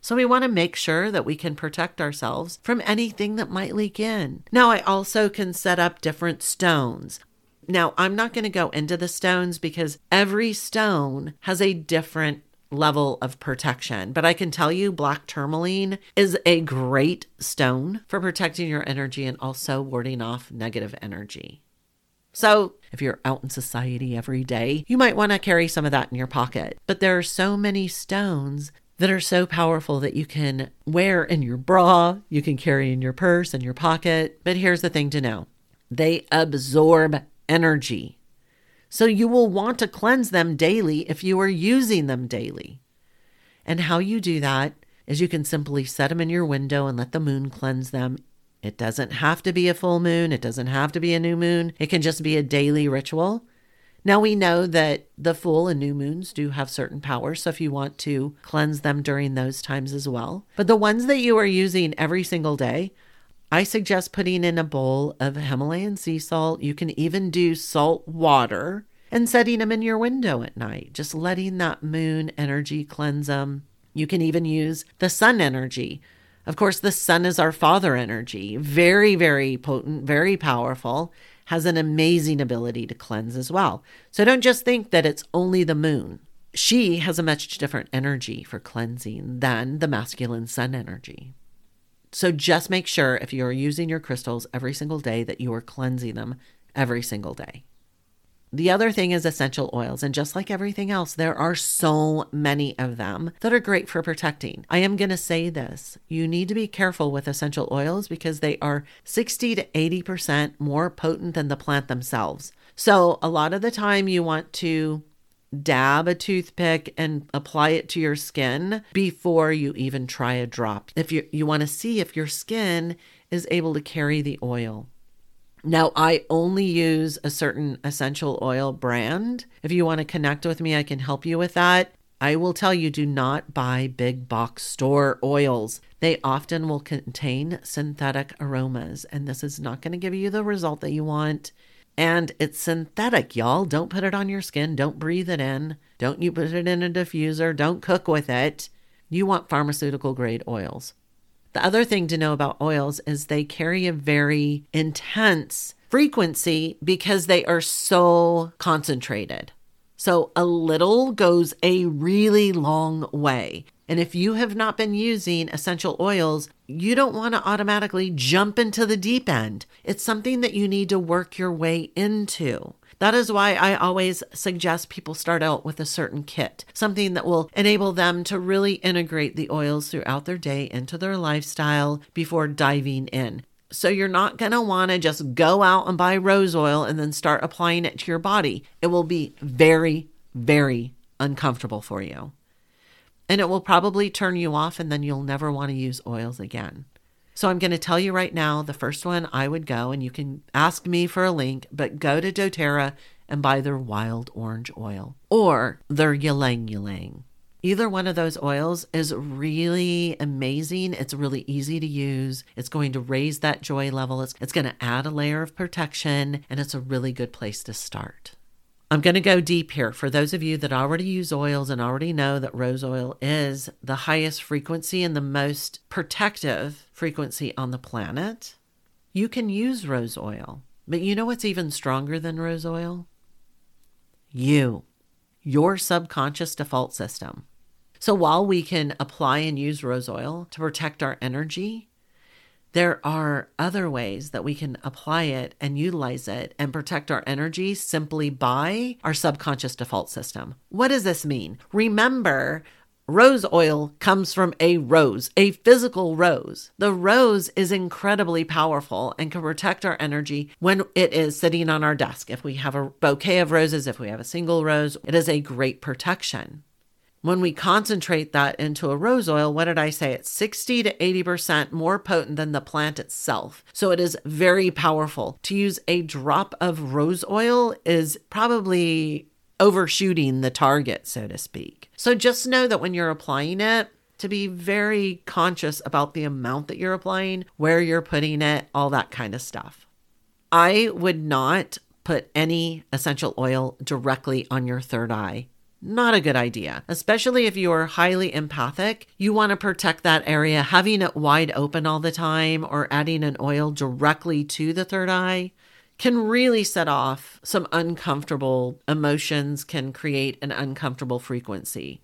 So 0.00 0.16
we 0.16 0.24
want 0.24 0.44
to 0.44 0.50
make 0.50 0.76
sure 0.76 1.10
that 1.10 1.24
we 1.24 1.36
can 1.36 1.54
protect 1.54 2.00
ourselves 2.00 2.58
from 2.62 2.82
anything 2.84 3.36
that 3.36 3.50
might 3.50 3.74
leak 3.74 4.00
in. 4.00 4.44
Now, 4.50 4.70
I 4.70 4.80
also 4.80 5.28
can 5.28 5.52
set 5.52 5.78
up 5.78 6.00
different 6.00 6.42
stones. 6.42 7.20
Now, 7.68 7.94
I'm 7.96 8.16
not 8.16 8.32
going 8.32 8.44
to 8.44 8.50
go 8.50 8.70
into 8.70 8.96
the 8.96 9.08
stones 9.08 9.58
because 9.58 9.98
every 10.10 10.52
stone 10.52 11.34
has 11.40 11.60
a 11.60 11.74
different 11.74 12.42
level 12.70 13.18
of 13.20 13.40
protection. 13.40 14.12
But 14.12 14.24
I 14.24 14.32
can 14.32 14.50
tell 14.50 14.72
you, 14.72 14.92
black 14.92 15.26
tourmaline 15.26 15.98
is 16.16 16.38
a 16.46 16.60
great 16.60 17.26
stone 17.38 18.04
for 18.08 18.20
protecting 18.20 18.68
your 18.68 18.88
energy 18.88 19.24
and 19.26 19.36
also 19.40 19.82
warding 19.82 20.22
off 20.22 20.50
negative 20.50 20.94
energy. 21.02 21.62
So, 22.32 22.74
if 22.92 23.02
you're 23.02 23.18
out 23.24 23.42
in 23.42 23.50
society 23.50 24.16
every 24.16 24.44
day, 24.44 24.84
you 24.86 24.96
might 24.96 25.16
want 25.16 25.32
to 25.32 25.38
carry 25.38 25.66
some 25.66 25.84
of 25.84 25.90
that 25.90 26.12
in 26.12 26.16
your 26.16 26.28
pocket. 26.28 26.78
But 26.86 27.00
there 27.00 27.18
are 27.18 27.24
so 27.24 27.56
many 27.56 27.88
stones 27.88 28.70
that 29.00 29.10
are 29.10 29.18
so 29.18 29.46
powerful 29.46 29.98
that 29.98 30.12
you 30.12 30.26
can 30.26 30.70
wear 30.84 31.24
in 31.24 31.40
your 31.40 31.56
bra, 31.56 32.18
you 32.28 32.42
can 32.42 32.58
carry 32.58 32.92
in 32.92 33.00
your 33.00 33.14
purse 33.14 33.54
and 33.54 33.62
your 33.62 33.72
pocket. 33.72 34.38
But 34.44 34.58
here's 34.58 34.82
the 34.82 34.90
thing 34.90 35.08
to 35.08 35.22
know 35.22 35.46
they 35.90 36.26
absorb 36.30 37.22
energy. 37.48 38.18
So 38.90 39.06
you 39.06 39.26
will 39.26 39.48
want 39.48 39.78
to 39.78 39.88
cleanse 39.88 40.28
them 40.28 40.54
daily 40.54 41.08
if 41.08 41.24
you 41.24 41.40
are 41.40 41.48
using 41.48 42.08
them 42.08 42.26
daily. 42.26 42.82
And 43.64 43.80
how 43.80 44.00
you 44.00 44.20
do 44.20 44.38
that 44.40 44.74
is 45.06 45.22
you 45.22 45.28
can 45.28 45.46
simply 45.46 45.86
set 45.86 46.08
them 46.08 46.20
in 46.20 46.28
your 46.28 46.44
window 46.44 46.86
and 46.86 46.98
let 46.98 47.12
the 47.12 47.20
moon 47.20 47.48
cleanse 47.48 47.92
them. 47.92 48.18
It 48.62 48.76
doesn't 48.76 49.12
have 49.12 49.42
to 49.44 49.52
be 49.54 49.66
a 49.70 49.74
full 49.74 50.00
moon, 50.00 50.30
it 50.30 50.42
doesn't 50.42 50.66
have 50.66 50.92
to 50.92 51.00
be 51.00 51.14
a 51.14 51.20
new 51.20 51.38
moon, 51.38 51.72
it 51.78 51.86
can 51.86 52.02
just 52.02 52.22
be 52.22 52.36
a 52.36 52.42
daily 52.42 52.86
ritual. 52.86 53.46
Now 54.04 54.20
we 54.20 54.34
know 54.34 54.66
that 54.66 55.08
the 55.18 55.34
full 55.34 55.68
and 55.68 55.78
new 55.78 55.94
moons 55.94 56.32
do 56.32 56.50
have 56.50 56.70
certain 56.70 57.00
powers, 57.00 57.42
so 57.42 57.50
if 57.50 57.60
you 57.60 57.70
want 57.70 57.98
to 57.98 58.34
cleanse 58.42 58.80
them 58.80 59.02
during 59.02 59.34
those 59.34 59.60
times 59.60 59.92
as 59.92 60.08
well. 60.08 60.46
But 60.56 60.66
the 60.66 60.76
ones 60.76 61.06
that 61.06 61.18
you 61.18 61.36
are 61.36 61.46
using 61.46 61.94
every 61.98 62.22
single 62.22 62.56
day, 62.56 62.92
I 63.52 63.64
suggest 63.64 64.12
putting 64.12 64.44
in 64.44 64.58
a 64.58 64.64
bowl 64.64 65.16
of 65.20 65.36
Himalayan 65.36 65.96
sea 65.96 66.18
salt. 66.18 66.62
You 66.62 66.74
can 66.74 66.98
even 66.98 67.30
do 67.30 67.54
salt 67.54 68.06
water 68.06 68.86
and 69.10 69.28
setting 69.28 69.58
them 69.58 69.72
in 69.72 69.82
your 69.82 69.98
window 69.98 70.42
at 70.42 70.56
night, 70.56 70.90
just 70.92 71.14
letting 71.14 71.58
that 71.58 71.82
moon 71.82 72.30
energy 72.38 72.84
cleanse 72.84 73.26
them. 73.26 73.64
You 73.92 74.06
can 74.06 74.22
even 74.22 74.44
use 74.44 74.84
the 74.98 75.10
sun 75.10 75.40
energy. 75.40 76.00
Of 76.46 76.56
course, 76.56 76.80
the 76.80 76.92
sun 76.92 77.26
is 77.26 77.38
our 77.38 77.52
father 77.52 77.96
energy, 77.96 78.56
very, 78.56 79.14
very 79.14 79.56
potent, 79.56 80.04
very 80.04 80.36
powerful, 80.36 81.12
has 81.50 81.66
an 81.66 81.76
amazing 81.76 82.40
ability 82.40 82.86
to 82.86 82.94
cleanse 82.94 83.36
as 83.36 83.50
well. 83.50 83.82
So 84.12 84.24
don't 84.24 84.40
just 84.40 84.64
think 84.64 84.92
that 84.92 85.04
it's 85.04 85.24
only 85.34 85.64
the 85.64 85.74
moon. 85.74 86.20
She 86.54 86.98
has 86.98 87.18
a 87.18 87.24
much 87.24 87.58
different 87.58 87.88
energy 87.92 88.44
for 88.44 88.60
cleansing 88.60 89.40
than 89.40 89.80
the 89.80 89.88
masculine 89.88 90.46
sun 90.46 90.76
energy. 90.76 91.34
So 92.12 92.30
just 92.30 92.70
make 92.70 92.86
sure 92.86 93.16
if 93.16 93.32
you're 93.32 93.50
using 93.50 93.88
your 93.88 93.98
crystals 93.98 94.46
every 94.54 94.72
single 94.72 95.00
day 95.00 95.24
that 95.24 95.40
you 95.40 95.52
are 95.52 95.60
cleansing 95.60 96.14
them 96.14 96.36
every 96.76 97.02
single 97.02 97.34
day. 97.34 97.64
The 98.52 98.70
other 98.70 98.90
thing 98.90 99.12
is 99.12 99.24
essential 99.24 99.70
oils. 99.72 100.02
And 100.02 100.14
just 100.14 100.34
like 100.34 100.50
everything 100.50 100.90
else, 100.90 101.14
there 101.14 101.36
are 101.36 101.54
so 101.54 102.28
many 102.32 102.76
of 102.78 102.96
them 102.96 103.30
that 103.40 103.52
are 103.52 103.60
great 103.60 103.88
for 103.88 104.02
protecting. 104.02 104.66
I 104.68 104.78
am 104.78 104.96
going 104.96 105.10
to 105.10 105.16
say 105.16 105.50
this 105.50 105.98
you 106.08 106.26
need 106.26 106.48
to 106.48 106.54
be 106.54 106.66
careful 106.66 107.12
with 107.12 107.28
essential 107.28 107.68
oils 107.70 108.08
because 108.08 108.40
they 108.40 108.58
are 108.58 108.84
60 109.04 109.54
to 109.54 109.64
80% 109.66 110.54
more 110.58 110.90
potent 110.90 111.34
than 111.34 111.48
the 111.48 111.56
plant 111.56 111.88
themselves. 111.88 112.52
So, 112.74 113.18
a 113.22 113.28
lot 113.28 113.52
of 113.52 113.62
the 113.62 113.70
time, 113.70 114.08
you 114.08 114.22
want 114.22 114.52
to 114.54 115.02
dab 115.62 116.06
a 116.06 116.14
toothpick 116.14 116.94
and 116.96 117.28
apply 117.34 117.70
it 117.70 117.88
to 117.90 118.00
your 118.00 118.16
skin 118.16 118.82
before 118.92 119.52
you 119.52 119.72
even 119.76 120.06
try 120.06 120.34
a 120.34 120.46
drop. 120.46 120.90
If 120.96 121.10
you, 121.12 121.26
you 121.32 121.44
want 121.46 121.60
to 121.62 121.66
see 121.66 122.00
if 122.00 122.16
your 122.16 122.28
skin 122.28 122.96
is 123.30 123.46
able 123.50 123.74
to 123.74 123.80
carry 123.80 124.22
the 124.22 124.38
oil. 124.42 124.88
Now, 125.62 125.92
I 125.94 126.24
only 126.30 126.64
use 126.64 127.18
a 127.22 127.30
certain 127.30 127.78
essential 127.84 128.38
oil 128.40 128.72
brand. 128.72 129.44
If 129.62 129.72
you 129.72 129.84
want 129.84 129.98
to 129.98 130.04
connect 130.04 130.46
with 130.46 130.60
me, 130.60 130.74
I 130.74 130.82
can 130.82 131.00
help 131.00 131.26
you 131.26 131.38
with 131.38 131.54
that. 131.54 131.92
I 132.20 132.36
will 132.36 132.52
tell 132.52 132.74
you 132.74 132.90
do 132.90 133.06
not 133.06 133.54
buy 133.54 133.86
big 133.86 134.28
box 134.28 134.62
store 134.62 135.18
oils. 135.22 135.80
They 136.00 136.18
often 136.22 136.68
will 136.68 136.80
contain 136.80 137.60
synthetic 137.62 138.34
aromas, 138.40 139.04
and 139.06 139.26
this 139.26 139.42
is 139.42 139.58
not 139.58 139.80
going 139.80 139.92
to 139.92 139.98
give 139.98 140.14
you 140.14 140.28
the 140.28 140.44
result 140.44 140.80
that 140.82 140.92
you 140.92 141.02
want. 141.02 141.52
And 141.96 142.32
it's 142.38 142.58
synthetic, 142.58 143.36
y'all. 143.36 143.64
Don't 143.64 143.90
put 143.90 144.04
it 144.04 144.14
on 144.14 144.28
your 144.28 144.42
skin. 144.42 144.76
Don't 144.76 144.98
breathe 144.98 145.28
it 145.28 145.40
in. 145.40 145.76
Don't 145.98 146.22
you 146.22 146.32
put 146.32 146.52
it 146.52 146.68
in 146.68 146.82
a 146.82 146.90
diffuser. 146.90 147.54
Don't 147.54 147.82
cook 147.82 148.06
with 148.06 148.30
it. 148.30 148.68
You 149.08 149.26
want 149.26 149.48
pharmaceutical 149.48 150.14
grade 150.14 150.42
oils. 150.46 150.94
The 151.52 151.64
other 151.64 151.84
thing 151.84 152.06
to 152.08 152.18
know 152.18 152.32
about 152.32 152.60
oils 152.60 153.00
is 153.06 153.26
they 153.26 153.44
carry 153.44 153.86
a 153.86 153.92
very 153.92 154.64
intense 154.72 155.74
frequency 155.88 156.78
because 156.82 157.26
they 157.26 157.44
are 157.44 157.60
so 157.60 158.52
concentrated. 158.58 159.52
So 159.96 160.32
a 160.34 160.44
little 160.44 161.12
goes 161.12 161.52
a 161.62 161.84
really 161.84 162.52
long 162.52 163.08
way. 163.12 163.64
And 163.88 163.98
if 163.98 164.14
you 164.14 164.34
have 164.34 164.54
not 164.54 164.76
been 164.76 164.94
using 164.94 165.48
essential 165.48 165.96
oils, 165.98 166.48
you 166.68 166.94
don't 166.94 167.14
want 167.14 167.34
to 167.34 167.44
automatically 167.44 168.08
jump 168.08 168.58
into 168.58 168.86
the 168.86 168.96
deep 168.96 169.28
end. 169.28 169.66
It's 169.82 170.04
something 170.04 170.42
that 170.42 170.54
you 170.54 170.68
need 170.68 170.88
to 170.90 170.98
work 170.98 171.36
your 171.36 171.52
way 171.52 171.90
into. 171.96 172.74
That 173.00 173.14
is 173.14 173.32
why 173.32 173.54
I 173.54 173.76
always 173.76 174.22
suggest 174.34 174.90
people 174.90 175.14
start 175.14 175.42
out 175.42 175.64
with 175.64 175.80
a 175.80 175.86
certain 175.86 176.22
kit, 176.22 176.66
something 176.74 177.14
that 177.14 177.24
will 177.24 177.50
enable 177.56 177.92
them 177.92 178.22
to 178.24 178.38
really 178.38 178.74
integrate 178.74 179.36
the 179.36 179.50
oils 179.50 179.88
throughout 179.88 180.26
their 180.26 180.36
day 180.36 180.68
into 180.70 180.98
their 180.98 181.16
lifestyle 181.16 182.02
before 182.12 182.46
diving 182.46 183.06
in. 183.08 183.42
So 183.72 183.88
you're 183.88 184.06
not 184.06 184.36
going 184.36 184.52
to 184.52 184.60
want 184.60 184.90
to 184.90 184.98
just 184.98 185.34
go 185.34 185.62
out 185.62 185.88
and 185.88 185.96
buy 185.96 186.18
rose 186.18 186.54
oil 186.54 186.84
and 186.84 186.98
then 186.98 187.12
start 187.12 187.42
applying 187.42 187.86
it 187.86 188.00
to 188.00 188.10
your 188.10 188.18
body. 188.18 188.64
It 188.82 188.88
will 188.88 189.04
be 189.04 189.34
very, 189.40 190.08
very 190.34 190.92
uncomfortable 191.18 191.80
for 191.80 192.02
you. 192.02 192.32
And 193.30 193.40
it 193.40 193.48
will 193.48 193.60
probably 193.62 194.10
turn 194.10 194.36
you 194.36 194.54
off, 194.54 194.78
and 194.80 194.90
then 194.90 195.04
you'll 195.04 195.22
never 195.22 195.50
want 195.50 195.70
to 195.70 195.76
use 195.76 196.00
oils 196.06 196.40
again. 196.40 196.84
So 197.40 197.48
I'm 197.48 197.58
going 197.58 197.70
to 197.70 197.78
tell 197.78 197.98
you 197.98 198.12
right 198.12 198.34
now 198.34 198.60
the 198.60 198.74
first 198.74 199.06
one 199.06 199.26
I 199.32 199.48
would 199.48 199.64
go, 199.64 199.92
and 199.92 200.02
you 200.02 200.10
can 200.10 200.42
ask 200.52 200.86
me 200.86 201.06
for 201.06 201.24
a 201.24 201.32
link, 201.32 201.66
but 201.72 201.98
go 201.98 202.20
to 202.20 202.30
doTERRA 202.30 202.92
and 203.30 203.40
buy 203.40 203.62
their 203.62 203.78
wild 203.78 204.30
orange 204.34 204.70
oil 204.76 205.16
or 205.30 205.80
their 205.88 206.12
ylang 206.12 206.68
ylang. 206.68 207.24
Either 207.62 207.88
one 207.88 208.06
of 208.06 208.14
those 208.14 208.36
oils 208.42 208.86
is 208.92 209.14
really 209.14 210.16
amazing. 210.20 210.92
It's 210.92 211.14
really 211.14 211.46
easy 211.46 211.80
to 211.80 211.86
use. 211.86 212.44
It's 212.56 212.68
going 212.68 212.92
to 212.92 213.00
raise 213.00 213.38
that 213.38 213.62
joy 213.62 213.90
level. 213.90 214.20
It's, 214.20 214.34
it's 214.38 214.52
going 214.52 214.66
to 214.66 214.76
add 214.78 215.06
a 215.06 215.10
layer 215.10 215.40
of 215.40 215.56
protection, 215.56 216.44
and 216.50 216.60
it's 216.60 216.74
a 216.74 216.80
really 216.80 217.10
good 217.10 217.32
place 217.32 217.62
to 217.62 217.72
start. 217.72 218.32
I'm 218.92 219.00
going 219.00 219.14
to 219.14 219.20
go 219.20 219.40
deep 219.40 219.70
here. 219.70 219.92
For 219.92 220.10
those 220.10 220.34
of 220.34 220.42
you 220.42 220.56
that 220.56 220.72
already 220.72 221.04
use 221.04 221.32
oils 221.32 221.70
and 221.70 221.80
already 221.80 222.12
know 222.12 222.40
that 222.40 222.52
rose 222.52 222.82
oil 222.82 223.16
is 223.22 223.70
the 223.80 223.94
highest 223.94 224.42
frequency 224.42 225.04
and 225.04 225.14
the 225.14 225.20
most 225.20 225.88
protective 225.88 226.86
frequency 226.92 227.56
on 227.56 227.70
the 227.70 227.78
planet, 227.78 228.56
you 229.12 229.28
can 229.28 229.48
use 229.48 229.86
rose 229.86 230.18
oil. 230.18 230.62
But 230.88 231.02
you 231.02 231.14
know 231.14 231.24
what's 231.24 231.44
even 231.44 231.70
stronger 231.70 232.18
than 232.18 232.40
rose 232.40 232.66
oil? 232.66 233.06
You, 234.32 234.82
your 235.44 235.76
subconscious 235.76 236.56
default 236.56 236.92
system. 236.92 237.44
So 238.00 238.12
while 238.12 238.44
we 238.44 238.60
can 238.60 238.96
apply 238.98 239.38
and 239.38 239.56
use 239.56 239.84
rose 239.84 240.08
oil 240.08 240.48
to 240.50 240.58
protect 240.58 241.00
our 241.00 241.16
energy, 241.22 241.89
there 242.72 243.00
are 243.04 243.48
other 243.58 243.90
ways 243.90 244.30
that 244.30 244.44
we 244.44 244.54
can 244.54 244.76
apply 244.82 245.24
it 245.24 245.54
and 245.60 245.78
utilize 245.78 246.28
it 246.28 246.54
and 246.58 246.72
protect 246.72 247.10
our 247.10 247.24
energy 247.26 247.74
simply 247.74 248.30
by 248.30 248.96
our 249.02 249.14
subconscious 249.14 249.74
default 249.74 250.08
system. 250.10 250.54
What 250.68 250.88
does 250.88 251.04
this 251.04 251.24
mean? 251.26 251.58
Remember, 251.72 252.62
rose 253.08 253.44
oil 253.52 253.92
comes 253.98 254.32
from 254.32 254.54
a 254.60 254.78
rose, 254.78 255.30
a 255.36 255.50
physical 255.50 256.14
rose. 256.14 256.70
The 256.78 256.92
rose 256.92 257.48
is 257.56 257.72
incredibly 257.72 258.44
powerful 258.44 259.14
and 259.18 259.32
can 259.32 259.42
protect 259.42 259.84
our 259.84 259.96
energy 259.98 260.50
when 260.60 260.82
it 260.94 261.12
is 261.12 261.38
sitting 261.38 261.68
on 261.68 261.82
our 261.82 261.96
desk. 261.96 262.30
If 262.30 262.44
we 262.44 262.54
have 262.54 262.76
a 262.76 262.90
bouquet 262.90 263.40
of 263.40 263.50
roses, 263.50 263.86
if 263.86 263.98
we 263.98 264.08
have 264.08 264.20
a 264.20 264.24
single 264.24 264.64
rose, 264.64 264.96
it 265.04 265.14
is 265.14 265.28
a 265.28 265.40
great 265.40 265.80
protection. 265.80 266.62
When 267.22 267.42
we 267.42 267.52
concentrate 267.52 268.32
that 268.32 268.58
into 268.58 268.90
a 268.90 268.96
rose 268.96 269.28
oil, 269.28 269.52
what 269.52 269.66
did 269.66 269.78
I 269.78 269.90
say? 269.90 270.12
It's 270.12 270.30
60 270.30 270.84
to 270.84 270.96
80% 270.96 271.70
more 271.70 271.98
potent 271.98 272.36
than 272.36 272.52
the 272.52 272.62
plant 272.62 272.98
itself. 272.98 273.62
So 273.74 273.90
it 273.90 274.00
is 274.00 274.16
very 274.24 274.70
powerful. 274.70 275.38
To 275.42 275.54
use 275.54 275.78
a 275.86 276.00
drop 276.00 276.54
of 276.62 276.94
rose 276.94 277.22
oil 277.28 277.74
is 277.84 278.18
probably 278.30 279.28
overshooting 279.58 280.40
the 280.40 280.50
target, 280.50 281.06
so 281.06 281.28
to 281.28 281.36
speak. 281.36 281.90
So 281.94 282.14
just 282.14 282.46
know 282.46 282.66
that 282.66 282.80
when 282.80 282.94
you're 282.94 283.10
applying 283.10 283.60
it, 283.60 283.88
to 284.16 284.28
be 284.28 284.46
very 284.46 285.22
conscious 285.26 285.82
about 285.84 286.14
the 286.14 286.24
amount 286.24 286.68
that 286.68 286.78
you're 286.78 286.94
applying, 286.94 287.44
where 287.58 287.82
you're 287.82 288.00
putting 288.00 288.40
it, 288.40 288.66
all 288.74 288.88
that 288.90 289.10
kind 289.10 289.34
of 289.34 289.42
stuff. 289.42 289.86
I 290.50 290.90
would 290.94 291.22
not 291.22 291.76
put 292.02 292.30
any 292.34 292.84
essential 292.94 293.34
oil 293.36 293.76
directly 293.82 294.46
on 294.50 294.66
your 294.66 294.80
third 294.80 295.12
eye 295.12 295.48
not 295.82 296.14
a 296.14 296.20
good 296.20 296.36
idea, 296.36 296.84
especially 296.88 297.46
if 297.46 297.56
you 297.56 297.72
are 297.72 297.86
highly 297.86 298.34
empathic. 298.34 299.06
You 299.16 299.32
want 299.32 299.50
to 299.50 299.56
protect 299.56 300.02
that 300.04 300.22
area. 300.26 300.62
Having 300.62 301.02
it 301.02 301.16
wide 301.16 301.52
open 301.54 301.86
all 301.86 302.00
the 302.00 302.12
time 302.12 302.66
or 302.68 302.86
adding 302.90 303.24
an 303.24 303.36
oil 303.40 303.70
directly 303.70 304.44
to 304.44 304.72
the 304.72 304.84
third 304.84 305.08
eye 305.08 305.52
can 305.98 306.16
really 306.16 306.64
set 306.64 306.88
off 306.88 307.40
some 307.42 307.66
uncomfortable 307.72 308.80
emotions, 308.88 309.64
can 309.64 309.92
create 309.92 310.38
an 310.40 310.50
uncomfortable 310.50 311.18
frequency. 311.18 312.00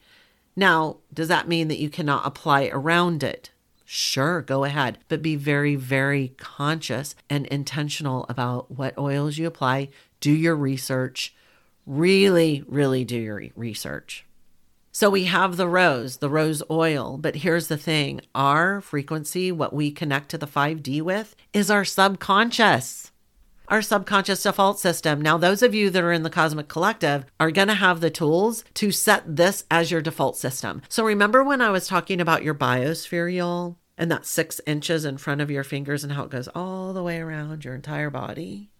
Now, 0.54 0.98
does 1.12 1.28
that 1.28 1.48
mean 1.48 1.68
that 1.68 1.78
you 1.78 1.90
cannot 1.90 2.26
apply 2.26 2.70
around 2.72 3.22
it? 3.22 3.50
Sure, 3.84 4.42
go 4.42 4.64
ahead, 4.64 4.98
but 5.08 5.22
be 5.22 5.36
very, 5.36 5.76
very 5.76 6.34
conscious 6.38 7.14
and 7.30 7.46
intentional 7.46 8.26
about 8.28 8.70
what 8.70 8.98
oils 8.98 9.38
you 9.38 9.46
apply. 9.46 9.90
Do 10.20 10.32
your 10.32 10.56
research 10.56 11.34
Really, 11.86 12.64
really 12.66 13.04
do 13.04 13.16
your 13.16 13.42
research. 13.54 14.26
So 14.90 15.08
we 15.08 15.24
have 15.24 15.56
the 15.56 15.68
rose, 15.68 16.16
the 16.16 16.28
rose 16.30 16.62
oil, 16.70 17.16
but 17.16 17.36
here's 17.36 17.68
the 17.68 17.76
thing 17.76 18.22
our 18.34 18.80
frequency, 18.80 19.52
what 19.52 19.72
we 19.72 19.92
connect 19.92 20.30
to 20.30 20.38
the 20.38 20.46
5D 20.46 21.02
with, 21.02 21.36
is 21.52 21.70
our 21.70 21.84
subconscious. 21.84 23.12
Our 23.68 23.82
subconscious 23.82 24.42
default 24.42 24.80
system. 24.80 25.20
Now, 25.20 25.36
those 25.36 25.62
of 25.62 25.74
you 25.74 25.90
that 25.90 26.02
are 26.02 26.12
in 26.12 26.22
the 26.22 26.30
Cosmic 26.30 26.68
Collective 26.68 27.26
are 27.38 27.50
going 27.50 27.68
to 27.68 27.74
have 27.74 28.00
the 28.00 28.10
tools 28.10 28.64
to 28.74 28.90
set 28.90 29.36
this 29.36 29.64
as 29.70 29.90
your 29.90 30.00
default 30.00 30.36
system. 30.36 30.82
So, 30.88 31.04
remember 31.04 31.44
when 31.44 31.60
I 31.60 31.70
was 31.70 31.86
talking 31.86 32.20
about 32.20 32.42
your 32.42 32.54
biosphere, 32.54 33.32
y'all, 33.32 33.76
and 33.98 34.10
that 34.10 34.24
six 34.24 34.60
inches 34.66 35.04
in 35.04 35.18
front 35.18 35.40
of 35.40 35.50
your 35.50 35.64
fingers 35.64 36.04
and 36.04 36.14
how 36.14 36.24
it 36.24 36.30
goes 36.30 36.48
all 36.54 36.92
the 36.92 37.02
way 37.02 37.18
around 37.18 37.64
your 37.64 37.74
entire 37.74 38.08
body? 38.08 38.70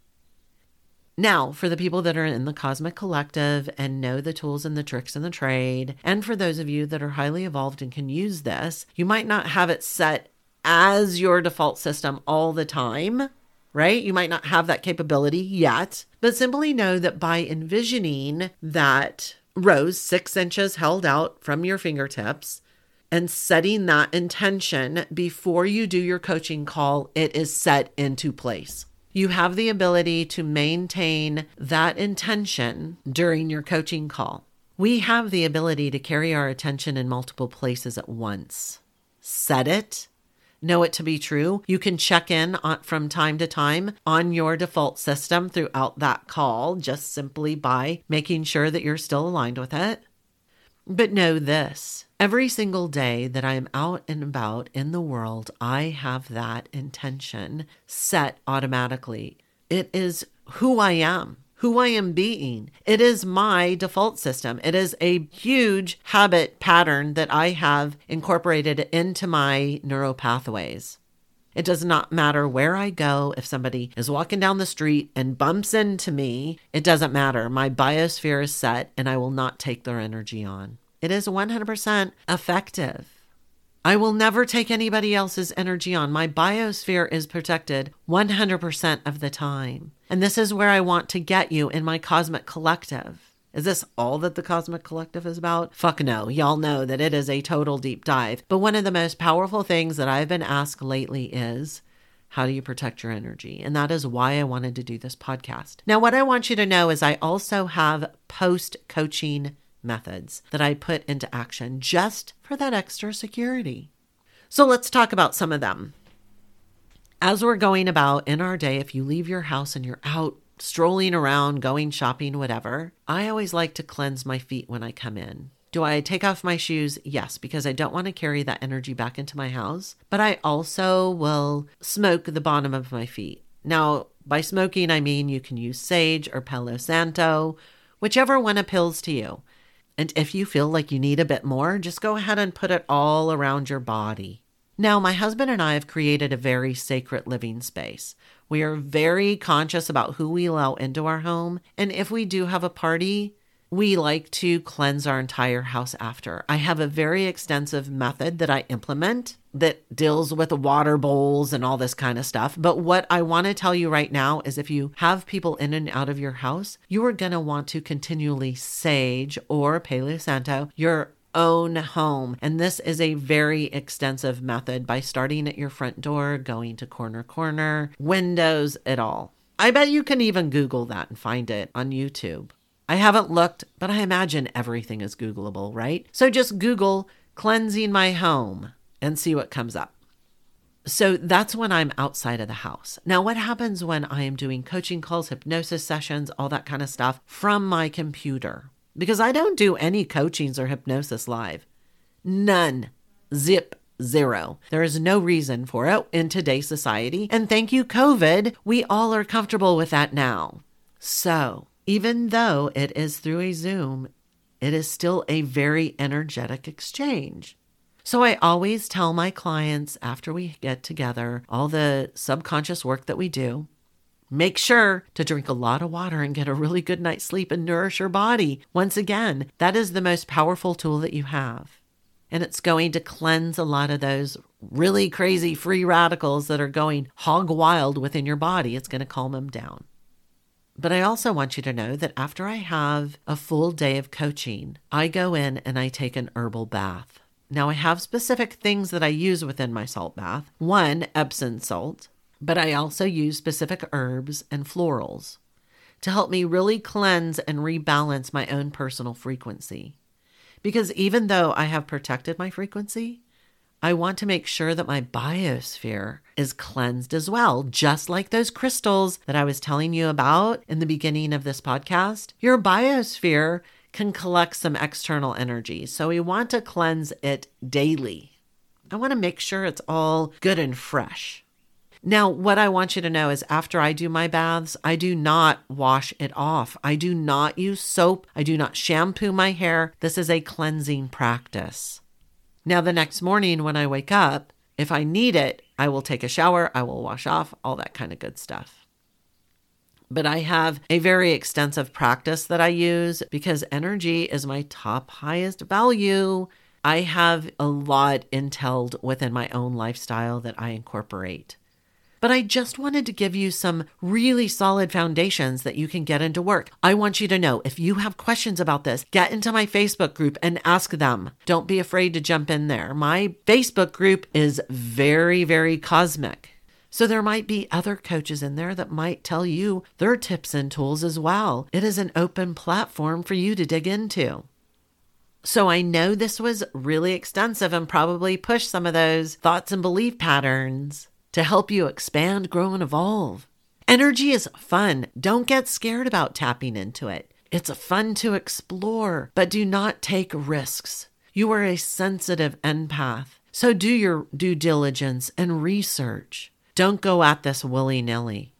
Now, 1.18 1.50
for 1.50 1.70
the 1.70 1.78
people 1.78 2.02
that 2.02 2.16
are 2.18 2.26
in 2.26 2.44
the 2.44 2.52
Cosmic 2.52 2.94
Collective 2.94 3.70
and 3.78 4.02
know 4.02 4.20
the 4.20 4.34
tools 4.34 4.66
and 4.66 4.76
the 4.76 4.82
tricks 4.82 5.16
in 5.16 5.22
the 5.22 5.30
trade, 5.30 5.94
and 6.04 6.22
for 6.22 6.36
those 6.36 6.58
of 6.58 6.68
you 6.68 6.84
that 6.86 7.02
are 7.02 7.10
highly 7.10 7.46
evolved 7.46 7.80
and 7.80 7.90
can 7.90 8.10
use 8.10 8.42
this, 8.42 8.84
you 8.94 9.06
might 9.06 9.26
not 9.26 9.46
have 9.46 9.70
it 9.70 9.82
set 9.82 10.28
as 10.62 11.18
your 11.18 11.40
default 11.40 11.78
system 11.78 12.20
all 12.26 12.52
the 12.52 12.66
time, 12.66 13.30
right? 13.72 14.02
You 14.02 14.12
might 14.12 14.28
not 14.28 14.46
have 14.46 14.66
that 14.66 14.82
capability 14.82 15.38
yet, 15.38 16.04
but 16.20 16.36
simply 16.36 16.74
know 16.74 16.98
that 16.98 17.18
by 17.18 17.38
envisioning 17.38 18.50
that 18.62 19.36
rose 19.54 19.98
six 19.98 20.36
inches 20.36 20.76
held 20.76 21.06
out 21.06 21.42
from 21.42 21.64
your 21.64 21.78
fingertips, 21.78 22.60
and 23.10 23.30
setting 23.30 23.86
that 23.86 24.12
intention 24.12 25.06
before 25.14 25.64
you 25.64 25.86
do 25.86 25.98
your 25.98 26.18
coaching 26.18 26.66
call, 26.66 27.10
it 27.14 27.34
is 27.34 27.56
set 27.56 27.90
into 27.96 28.32
place 28.32 28.84
you 29.16 29.28
have 29.28 29.56
the 29.56 29.70
ability 29.70 30.26
to 30.26 30.42
maintain 30.42 31.46
that 31.56 31.96
intention 31.96 32.98
during 33.08 33.48
your 33.48 33.62
coaching 33.62 34.08
call. 34.08 34.44
We 34.76 34.98
have 34.98 35.30
the 35.30 35.46
ability 35.46 35.90
to 35.92 35.98
carry 35.98 36.34
our 36.34 36.48
attention 36.48 36.98
in 36.98 37.08
multiple 37.08 37.48
places 37.48 37.96
at 37.96 38.10
once. 38.10 38.80
Set 39.22 39.66
it, 39.66 40.08
know 40.60 40.82
it 40.82 40.92
to 40.92 41.02
be 41.02 41.18
true. 41.18 41.62
You 41.66 41.78
can 41.78 41.96
check 41.96 42.30
in 42.30 42.56
on, 42.56 42.82
from 42.82 43.08
time 43.08 43.38
to 43.38 43.46
time 43.46 43.92
on 44.06 44.34
your 44.34 44.54
default 44.54 44.98
system 44.98 45.48
throughout 45.48 45.98
that 45.98 46.28
call 46.28 46.76
just 46.76 47.14
simply 47.14 47.54
by 47.54 48.02
making 48.10 48.44
sure 48.44 48.70
that 48.70 48.82
you're 48.82 48.98
still 48.98 49.26
aligned 49.26 49.56
with 49.56 49.72
it. 49.72 50.02
But 50.88 51.12
know 51.12 51.40
this 51.40 52.04
every 52.20 52.48
single 52.48 52.86
day 52.86 53.26
that 53.26 53.44
I 53.44 53.54
am 53.54 53.68
out 53.74 54.02
and 54.06 54.22
about 54.22 54.70
in 54.72 54.92
the 54.92 55.00
world, 55.00 55.50
I 55.60 55.84
have 55.84 56.28
that 56.28 56.68
intention 56.72 57.66
set 57.88 58.38
automatically. 58.46 59.36
It 59.68 59.90
is 59.92 60.24
who 60.44 60.78
I 60.78 60.92
am, 60.92 61.38
who 61.54 61.78
I 61.78 61.88
am 61.88 62.12
being. 62.12 62.70
It 62.84 63.00
is 63.00 63.26
my 63.26 63.74
default 63.74 64.20
system. 64.20 64.60
It 64.62 64.76
is 64.76 64.94
a 65.00 65.24
huge 65.32 65.98
habit 66.04 66.60
pattern 66.60 67.14
that 67.14 67.34
I 67.34 67.50
have 67.50 67.96
incorporated 68.06 68.88
into 68.92 69.26
my 69.26 69.80
neural 69.82 70.14
pathways. 70.14 70.98
It 71.56 71.64
does 71.64 71.82
not 71.82 72.12
matter 72.12 72.46
where 72.46 72.76
I 72.76 72.90
go. 72.90 73.32
If 73.38 73.46
somebody 73.46 73.90
is 73.96 74.10
walking 74.10 74.38
down 74.38 74.58
the 74.58 74.66
street 74.66 75.10
and 75.16 75.38
bumps 75.38 75.72
into 75.72 76.12
me, 76.12 76.58
it 76.74 76.84
doesn't 76.84 77.14
matter. 77.14 77.48
My 77.48 77.70
biosphere 77.70 78.44
is 78.44 78.54
set 78.54 78.92
and 78.94 79.08
I 79.08 79.16
will 79.16 79.30
not 79.30 79.58
take 79.58 79.84
their 79.84 79.98
energy 79.98 80.44
on. 80.44 80.76
It 81.00 81.10
is 81.10 81.26
100% 81.26 82.12
effective. 82.28 83.06
I 83.86 83.96
will 83.96 84.12
never 84.12 84.44
take 84.44 84.70
anybody 84.70 85.14
else's 85.14 85.52
energy 85.56 85.94
on. 85.94 86.12
My 86.12 86.28
biosphere 86.28 87.10
is 87.10 87.26
protected 87.26 87.94
100% 88.06 89.00
of 89.06 89.20
the 89.20 89.30
time. 89.30 89.92
And 90.10 90.22
this 90.22 90.36
is 90.36 90.52
where 90.52 90.68
I 90.68 90.80
want 90.80 91.08
to 91.10 91.20
get 91.20 91.52
you 91.52 91.70
in 91.70 91.84
my 91.84 91.96
cosmic 91.96 92.44
collective 92.44 93.25
Is 93.56 93.64
this 93.64 93.86
all 93.96 94.18
that 94.18 94.34
the 94.34 94.42
Cosmic 94.42 94.84
Collective 94.84 95.24
is 95.24 95.38
about? 95.38 95.74
Fuck 95.74 96.02
no. 96.02 96.28
Y'all 96.28 96.58
know 96.58 96.84
that 96.84 97.00
it 97.00 97.14
is 97.14 97.30
a 97.30 97.40
total 97.40 97.78
deep 97.78 98.04
dive. 98.04 98.44
But 98.48 98.58
one 98.58 98.74
of 98.74 98.84
the 98.84 98.90
most 98.90 99.18
powerful 99.18 99.62
things 99.62 99.96
that 99.96 100.08
I've 100.08 100.28
been 100.28 100.42
asked 100.42 100.82
lately 100.82 101.34
is 101.34 101.80
how 102.28 102.44
do 102.44 102.52
you 102.52 102.60
protect 102.60 103.02
your 103.02 103.12
energy? 103.12 103.62
And 103.64 103.74
that 103.74 103.90
is 103.90 104.06
why 104.06 104.38
I 104.38 104.44
wanted 104.44 104.76
to 104.76 104.82
do 104.82 104.98
this 104.98 105.16
podcast. 105.16 105.76
Now, 105.86 105.98
what 105.98 106.12
I 106.12 106.22
want 106.22 106.50
you 106.50 106.56
to 106.56 106.66
know 106.66 106.90
is 106.90 107.02
I 107.02 107.16
also 107.22 107.64
have 107.64 108.12
post 108.28 108.76
coaching 108.88 109.56
methods 109.82 110.42
that 110.50 110.60
I 110.60 110.74
put 110.74 111.02
into 111.06 111.34
action 111.34 111.80
just 111.80 112.34
for 112.42 112.58
that 112.58 112.74
extra 112.74 113.14
security. 113.14 113.90
So 114.50 114.66
let's 114.66 114.90
talk 114.90 115.14
about 115.14 115.34
some 115.34 115.50
of 115.50 115.62
them. 115.62 115.94
As 117.22 117.42
we're 117.42 117.56
going 117.56 117.88
about 117.88 118.28
in 118.28 118.42
our 118.42 118.58
day, 118.58 118.76
if 118.76 118.94
you 118.94 119.02
leave 119.02 119.30
your 119.30 119.42
house 119.42 119.74
and 119.74 119.86
you're 119.86 120.00
out 120.04 120.36
strolling 120.58 121.14
around, 121.14 121.62
going 121.62 121.90
shopping, 121.90 122.38
whatever, 122.38 122.92
I 123.06 123.28
always 123.28 123.52
like 123.52 123.74
to 123.74 123.82
cleanse 123.82 124.26
my 124.26 124.38
feet 124.38 124.68
when 124.68 124.82
I 124.82 124.92
come 124.92 125.16
in. 125.16 125.50
Do 125.72 125.84
I 125.84 126.00
take 126.00 126.24
off 126.24 126.44
my 126.44 126.56
shoes? 126.56 126.98
Yes, 127.04 127.36
because 127.36 127.66
I 127.66 127.72
don't 127.72 127.92
want 127.92 128.06
to 128.06 128.12
carry 128.12 128.42
that 128.44 128.62
energy 128.62 128.94
back 128.94 129.18
into 129.18 129.36
my 129.36 129.50
house. 129.50 129.96
But 130.08 130.20
I 130.20 130.38
also 130.42 131.10
will 131.10 131.68
smoke 131.80 132.24
the 132.24 132.40
bottom 132.40 132.72
of 132.72 132.92
my 132.92 133.04
feet. 133.04 133.44
Now, 133.62 134.06
by 134.24 134.40
smoking, 134.40 134.90
I 134.90 135.00
mean 135.00 135.28
you 135.28 135.40
can 135.40 135.56
use 135.56 135.78
sage 135.78 136.28
or 136.32 136.40
Palo 136.40 136.78
Santo, 136.78 137.56
whichever 138.00 138.40
one 138.40 138.56
appeals 138.56 139.02
to 139.02 139.12
you. 139.12 139.42
And 139.98 140.12
if 140.16 140.34
you 140.34 140.46
feel 140.46 140.68
like 140.68 140.92
you 140.92 140.98
need 140.98 141.20
a 141.20 141.24
bit 141.24 141.44
more, 141.44 141.78
just 141.78 142.00
go 142.00 142.16
ahead 142.16 142.38
and 142.38 142.54
put 142.54 142.70
it 142.70 142.84
all 142.88 143.32
around 143.32 143.68
your 143.68 143.80
body. 143.80 144.42
Now, 144.78 145.00
my 145.00 145.14
husband 145.14 145.50
and 145.50 145.62
I 145.62 145.72
have 145.72 145.86
created 145.86 146.32
a 146.32 146.36
very 146.36 146.74
sacred 146.74 147.26
living 147.26 147.62
space. 147.62 148.14
We 148.48 148.62
are 148.62 148.76
very 148.76 149.36
conscious 149.36 149.88
about 149.88 150.16
who 150.16 150.28
we 150.28 150.44
allow 150.44 150.74
into 150.74 151.06
our 151.06 151.20
home. 151.20 151.60
And 151.78 151.90
if 151.90 152.10
we 152.10 152.26
do 152.26 152.46
have 152.46 152.62
a 152.62 152.68
party, 152.68 153.34
we 153.70 153.96
like 153.96 154.30
to 154.30 154.60
cleanse 154.60 155.06
our 155.06 155.18
entire 155.18 155.62
house 155.62 155.96
after. 155.98 156.44
I 156.48 156.56
have 156.56 156.78
a 156.78 156.86
very 156.86 157.24
extensive 157.24 157.90
method 157.90 158.38
that 158.38 158.50
I 158.50 158.64
implement 158.68 159.36
that 159.52 159.94
deals 159.94 160.32
with 160.32 160.52
water 160.52 160.98
bowls 160.98 161.52
and 161.52 161.64
all 161.64 161.78
this 161.78 161.94
kind 161.94 162.18
of 162.18 162.26
stuff. 162.26 162.54
But 162.58 162.78
what 162.78 163.06
I 163.10 163.22
want 163.22 163.46
to 163.46 163.54
tell 163.54 163.74
you 163.74 163.88
right 163.88 164.12
now 164.12 164.42
is 164.44 164.58
if 164.58 164.70
you 164.70 164.92
have 164.96 165.26
people 165.26 165.56
in 165.56 165.72
and 165.72 165.88
out 165.90 166.10
of 166.10 166.18
your 166.18 166.32
house, 166.32 166.76
you 166.88 167.04
are 167.06 167.12
going 167.12 167.32
to 167.32 167.40
want 167.40 167.66
to 167.68 167.80
continually 167.80 168.54
sage 168.54 169.38
or 169.48 169.80
Palo 169.80 170.18
Santo 170.18 170.70
your 170.76 171.12
own 171.36 171.76
home. 171.76 172.36
And 172.42 172.58
this 172.58 172.80
is 172.80 173.00
a 173.00 173.14
very 173.14 173.64
extensive 173.66 174.42
method 174.42 174.86
by 174.86 174.98
starting 174.98 175.46
at 175.46 175.58
your 175.58 175.70
front 175.70 176.00
door, 176.00 176.38
going 176.38 176.74
to 176.76 176.86
corner, 176.86 177.22
corner, 177.22 177.92
windows, 178.00 178.76
it 178.84 178.98
all. 178.98 179.32
I 179.58 179.70
bet 179.70 179.88
you 179.88 180.02
can 180.02 180.20
even 180.20 180.50
Google 180.50 180.86
that 180.86 181.08
and 181.10 181.18
find 181.18 181.48
it 181.48 181.70
on 181.74 181.90
YouTube. 181.90 182.50
I 182.88 182.96
haven't 182.96 183.30
looked, 183.30 183.64
but 183.78 183.90
I 183.90 183.98
imagine 183.98 184.48
everything 184.54 185.00
is 185.00 185.14
Googleable, 185.14 185.74
right? 185.74 186.06
So 186.12 186.30
just 186.30 186.58
Google 186.58 187.08
cleansing 187.34 187.92
my 187.92 188.12
home 188.12 188.72
and 189.00 189.18
see 189.18 189.34
what 189.34 189.50
comes 189.50 189.76
up. 189.76 189.92
So 190.86 191.16
that's 191.16 191.56
when 191.56 191.72
I'm 191.72 191.92
outside 191.98 192.40
of 192.40 192.46
the 192.46 192.54
house. 192.54 192.98
Now, 193.04 193.20
what 193.20 193.36
happens 193.36 193.82
when 193.82 194.04
I 194.04 194.22
am 194.22 194.36
doing 194.36 194.62
coaching 194.62 195.00
calls, 195.00 195.30
hypnosis 195.30 195.82
sessions, 195.82 196.30
all 196.38 196.48
that 196.50 196.64
kind 196.64 196.80
of 196.80 196.88
stuff 196.88 197.20
from 197.26 197.66
my 197.66 197.88
computer? 197.88 198.70
Because 198.98 199.20
I 199.20 199.32
don't 199.32 199.58
do 199.58 199.76
any 199.76 200.04
coachings 200.04 200.58
or 200.58 200.66
hypnosis 200.66 201.28
live. 201.28 201.66
None. 202.24 202.90
Zip. 203.34 203.80
Zero. 204.02 204.58
There 204.70 204.82
is 204.82 205.00
no 205.00 205.18
reason 205.18 205.64
for 205.64 205.86
it 205.86 206.06
in 206.12 206.28
today's 206.28 206.68
society. 206.68 207.28
And 207.30 207.48
thank 207.48 207.72
you, 207.72 207.82
COVID. 207.82 208.54
We 208.64 208.84
all 208.84 209.14
are 209.14 209.24
comfortable 209.24 209.74
with 209.74 209.88
that 209.90 210.12
now. 210.12 210.60
So, 210.98 211.68
even 211.86 212.28
though 212.28 212.70
it 212.74 212.94
is 212.94 213.18
through 213.18 213.40
a 213.40 213.52
Zoom, 213.52 214.08
it 214.60 214.74
is 214.74 214.90
still 214.90 215.24
a 215.28 215.42
very 215.42 215.94
energetic 215.98 216.68
exchange. 216.68 217.56
So 218.06 218.22
I 218.22 218.36
always 218.36 218.88
tell 218.88 219.12
my 219.12 219.30
clients 219.30 219.98
after 220.00 220.32
we 220.32 220.56
get 220.60 220.82
together 220.82 221.42
all 221.48 221.68
the 221.68 222.12
subconscious 222.14 222.84
work 222.84 223.06
that 223.06 223.18
we 223.18 223.28
do, 223.28 223.66
Make 224.30 224.58
sure 224.58 225.04
to 225.14 225.24
drink 225.24 225.48
a 225.48 225.52
lot 225.52 225.82
of 225.82 225.90
water 225.90 226.22
and 226.22 226.34
get 226.34 226.48
a 226.48 226.54
really 226.54 226.82
good 226.82 227.00
night's 227.00 227.24
sleep 227.24 227.52
and 227.52 227.64
nourish 227.64 228.00
your 228.00 228.08
body. 228.08 228.60
Once 228.72 228.96
again, 228.96 229.46
that 229.58 229.76
is 229.76 229.92
the 229.92 230.00
most 230.00 230.26
powerful 230.26 230.74
tool 230.74 230.98
that 230.98 231.14
you 231.14 231.22
have. 231.24 231.80
And 232.28 232.42
it's 232.42 232.58
going 232.58 232.90
to 232.92 233.00
cleanse 233.00 233.56
a 233.56 233.62
lot 233.62 233.88
of 233.88 234.00
those 234.00 234.36
really 234.60 235.08
crazy 235.08 235.54
free 235.54 235.84
radicals 235.84 236.48
that 236.48 236.60
are 236.60 236.66
going 236.66 237.06
hog 237.14 237.50
wild 237.50 237.98
within 237.98 238.26
your 238.26 238.36
body. 238.36 238.74
It's 238.74 238.88
going 238.88 239.00
to 239.00 239.06
calm 239.06 239.30
them 239.30 239.48
down. 239.48 239.84
But 240.76 240.92
I 240.92 241.02
also 241.02 241.32
want 241.32 241.56
you 241.56 241.62
to 241.62 241.72
know 241.72 241.94
that 241.94 242.12
after 242.16 242.48
I 242.48 242.56
have 242.56 243.18
a 243.28 243.36
full 243.36 243.70
day 243.70 243.96
of 243.96 244.10
coaching, 244.10 244.76
I 244.90 245.06
go 245.06 245.34
in 245.34 245.58
and 245.58 245.78
I 245.78 245.88
take 245.88 246.16
an 246.16 246.30
herbal 246.34 246.66
bath. 246.66 247.20
Now, 247.48 247.68
I 247.68 247.74
have 247.74 248.02
specific 248.02 248.54
things 248.54 248.90
that 248.90 249.04
I 249.04 249.06
use 249.06 249.44
within 249.44 249.72
my 249.72 249.84
salt 249.84 250.16
bath. 250.16 250.50
One, 250.58 251.06
Epsom 251.14 251.60
salt 251.60 252.08
but 252.40 252.58
I 252.58 252.72
also 252.72 253.04
use 253.04 253.36
specific 253.36 253.88
herbs 253.92 254.44
and 254.50 254.64
florals 254.64 255.38
to 256.02 256.10
help 256.10 256.30
me 256.30 256.44
really 256.44 256.78
cleanse 256.78 257.38
and 257.40 257.58
rebalance 257.58 258.32
my 258.32 258.46
own 258.46 258.70
personal 258.70 259.14
frequency. 259.14 259.96
Because 260.62 260.92
even 260.92 261.28
though 261.28 261.52
I 261.56 261.64
have 261.64 261.86
protected 261.86 262.38
my 262.38 262.50
frequency, 262.50 263.20
I 263.82 263.92
want 263.92 264.18
to 264.18 264.26
make 264.26 264.46
sure 264.46 264.74
that 264.74 264.86
my 264.86 265.00
biosphere 265.00 266.20
is 266.36 266.52
cleansed 266.52 267.14
as 267.14 267.30
well, 267.30 267.62
just 267.62 268.08
like 268.08 268.30
those 268.30 268.50
crystals 268.50 269.18
that 269.26 269.36
I 269.36 269.44
was 269.44 269.60
telling 269.60 269.92
you 269.94 270.08
about 270.08 270.64
in 270.66 270.78
the 270.78 270.86
beginning 270.86 271.32
of 271.32 271.44
this 271.44 271.60
podcast. 271.60 272.32
Your 272.40 272.58
biosphere 272.58 273.60
can 273.92 274.12
collect 274.12 274.56
some 274.56 274.76
external 274.76 275.34
energy, 275.34 275.86
so 275.86 276.08
we 276.08 276.20
want 276.20 276.50
to 276.50 276.60
cleanse 276.60 277.12
it 277.22 277.46
daily. 277.66 278.32
I 278.90 278.96
want 278.96 279.12
to 279.12 279.16
make 279.16 279.40
sure 279.40 279.64
it's 279.64 279.82
all 279.88 280.32
good 280.40 280.58
and 280.58 280.76
fresh. 280.76 281.45
Now, 282.08 282.28
what 282.28 282.56
I 282.56 282.68
want 282.68 282.94
you 282.94 283.02
to 283.02 283.10
know 283.10 283.30
is 283.30 283.42
after 283.50 283.80
I 283.80 283.92
do 283.92 284.08
my 284.08 284.28
baths, 284.28 284.76
I 284.84 284.94
do 284.94 285.16
not 285.16 285.64
wash 285.68 286.14
it 286.20 286.30
off. 286.36 286.76
I 286.84 286.94
do 286.94 287.12
not 287.12 287.58
use 287.58 287.80
soap. 287.80 288.28
I 288.36 288.44
do 288.44 288.56
not 288.56 288.76
shampoo 288.76 289.32
my 289.32 289.50
hair. 289.50 289.92
This 289.98 290.16
is 290.16 290.30
a 290.30 290.40
cleansing 290.40 291.08
practice. 291.08 292.00
Now, 292.64 292.80
the 292.80 292.92
next 292.92 293.22
morning 293.22 293.64
when 293.64 293.74
I 293.74 293.88
wake 293.88 294.12
up, 294.12 294.52
if 294.78 294.92
I 294.92 295.02
need 295.02 295.34
it, 295.34 295.62
I 295.80 295.88
will 295.88 296.00
take 296.00 296.22
a 296.22 296.28
shower, 296.28 296.70
I 296.76 296.84
will 296.84 297.02
wash 297.02 297.26
off, 297.26 297.52
all 297.64 297.74
that 297.74 297.92
kind 297.92 298.12
of 298.12 298.20
good 298.20 298.38
stuff. 298.38 298.86
But 300.08 300.26
I 300.26 300.38
have 300.38 300.78
a 300.88 301.00
very 301.00 301.32
extensive 301.32 301.92
practice 301.92 302.44
that 302.44 302.60
I 302.60 302.68
use 302.68 303.24
because 303.32 303.64
energy 303.72 304.26
is 304.26 304.46
my 304.46 304.62
top 304.68 305.10
highest 305.10 305.62
value. 305.62 306.46
I 306.84 307.00
have 307.00 307.50
a 307.58 307.66
lot 307.66 308.26
entailed 308.30 308.94
within 309.02 309.32
my 309.32 309.48
own 309.48 309.74
lifestyle 309.74 310.38
that 310.42 310.54
I 310.56 310.68
incorporate. 310.68 311.56
But 312.26 312.32
I 312.32 312.42
just 312.42 312.76
wanted 312.76 313.06
to 313.06 313.12
give 313.12 313.36
you 313.36 313.52
some 313.52 313.84
really 314.02 314.48
solid 314.48 314.90
foundations 314.90 315.62
that 315.62 315.76
you 315.76 315.86
can 315.86 316.02
get 316.02 316.20
into 316.20 316.42
work. 316.42 316.70
I 316.82 316.92
want 316.92 317.20
you 317.20 317.28
to 317.28 317.38
know 317.38 317.62
if 317.64 317.78
you 317.78 317.94
have 318.02 318.16
questions 318.16 318.58
about 318.58 318.82
this, 318.82 319.04
get 319.12 319.30
into 319.30 319.52
my 319.52 319.64
Facebook 319.64 320.12
group 320.12 320.36
and 320.42 320.60
ask 320.64 320.90
them. 320.90 321.30
Don't 321.44 321.68
be 321.68 321.78
afraid 321.78 322.14
to 322.14 322.20
jump 322.20 322.50
in 322.50 322.66
there. 322.66 322.94
My 322.94 323.36
Facebook 323.46 323.92
group 323.92 324.26
is 324.34 324.60
very, 324.68 325.44
very 325.44 325.78
cosmic. 325.78 326.50
So 326.90 327.06
there 327.06 327.22
might 327.22 327.46
be 327.46 327.68
other 327.70 327.94
coaches 327.94 328.42
in 328.42 328.56
there 328.56 328.74
that 328.74 328.90
might 328.90 329.22
tell 329.22 329.46
you 329.46 329.84
their 329.98 330.16
tips 330.16 330.52
and 330.52 330.68
tools 330.68 331.04
as 331.04 331.20
well. 331.20 331.68
It 331.72 331.84
is 331.84 331.96
an 331.96 332.10
open 332.16 332.56
platform 332.56 333.22
for 333.22 333.34
you 333.34 333.54
to 333.54 333.64
dig 333.64 333.86
into. 333.86 334.42
So 335.44 335.70
I 335.70 335.80
know 335.80 336.16
this 336.16 336.40
was 336.40 336.64
really 336.74 337.12
extensive 337.12 337.72
and 337.72 337.88
probably 337.88 338.36
pushed 338.36 338.68
some 338.68 338.84
of 338.84 338.94
those 338.94 339.36
thoughts 339.36 339.70
and 339.70 339.80
belief 339.80 340.18
patterns 340.18 341.06
to 341.36 341.44
help 341.44 341.70
you 341.70 341.84
expand, 341.84 342.48
grow, 342.48 342.72
and 342.72 342.82
evolve. 342.82 343.46
Energy 343.86 344.30
is 344.30 344.48
fun. 344.56 345.06
Don't 345.20 345.46
get 345.46 345.68
scared 345.68 346.06
about 346.06 346.34
tapping 346.34 346.76
into 346.76 347.08
it. 347.08 347.30
It's 347.50 347.68
fun 347.74 348.14
to 348.14 348.32
explore, 348.32 349.32
but 349.34 349.50
do 349.50 349.66
not 349.66 350.00
take 350.00 350.32
risks. 350.34 351.10
You 351.34 351.50
are 351.50 351.62
a 351.62 351.76
sensitive 351.76 352.58
empath, 352.62 353.38
so 353.52 353.74
do 353.74 353.90
your 353.90 354.26
due 354.34 354.54
diligence 354.54 355.30
and 355.36 355.62
research. 355.62 356.54
Don't 356.74 357.02
go 357.02 357.22
at 357.22 357.42
this 357.42 357.62
willy 357.62 358.00
nilly. 358.00 358.54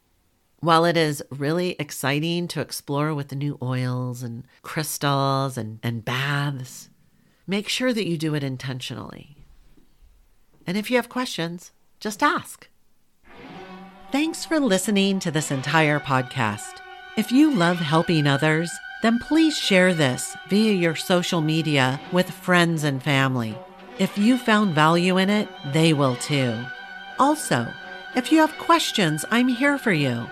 While 0.61 0.85
it 0.85 0.99
is 0.99 1.23
really 1.31 1.77
exciting 1.79 2.47
to 2.49 2.61
explore 2.61 3.15
with 3.15 3.29
the 3.29 3.37
new 3.37 3.57
oils 3.63 4.23
and 4.23 4.45
crystals 4.61 5.57
and, 5.57 5.79
and 5.83 6.05
baths, 6.05 6.91
make 7.47 7.71
sure 7.71 7.95
that 7.95 8.07
you 8.07 8.19
do 8.19 8.35
it 8.35 8.45
intentionally. 8.45 9.39
And 10.67 10.77
if 10.77 10.91
you 10.91 10.97
have 10.97 11.09
questions, 11.09 11.73
just 12.01 12.23
ask. 12.23 12.69
Thanks 14.13 14.45
for 14.45 14.61
listening 14.61 15.19
to 15.21 15.31
this 15.31 15.51
entire 15.51 16.01
podcast. 16.01 16.81
If 17.17 17.33
you 17.33 17.53
love 17.53 17.79
helping 17.79 18.27
others, 18.27 18.71
then 19.03 19.19
please 19.19 19.57
share 19.57 19.95
this 19.95 20.37
via 20.49 20.73
your 20.73 20.95
social 20.95 21.41
media 21.41 22.01
with 22.13 22.31
friends 22.31 22.85
and 22.85 23.03
family. 23.03 23.57
If 23.99 24.17
you 24.17 24.39
found 24.39 24.75
value 24.75 25.17
in 25.17 25.31
it, 25.31 25.49
they 25.73 25.93
will 25.93 26.17
too. 26.17 26.55
Also, 27.19 27.67
if 28.15 28.31
you 28.31 28.39
have 28.39 28.57
questions, 28.59 29.25
I'm 29.31 29.49
here 29.49 29.79
for 29.79 29.93
you. 29.93 30.27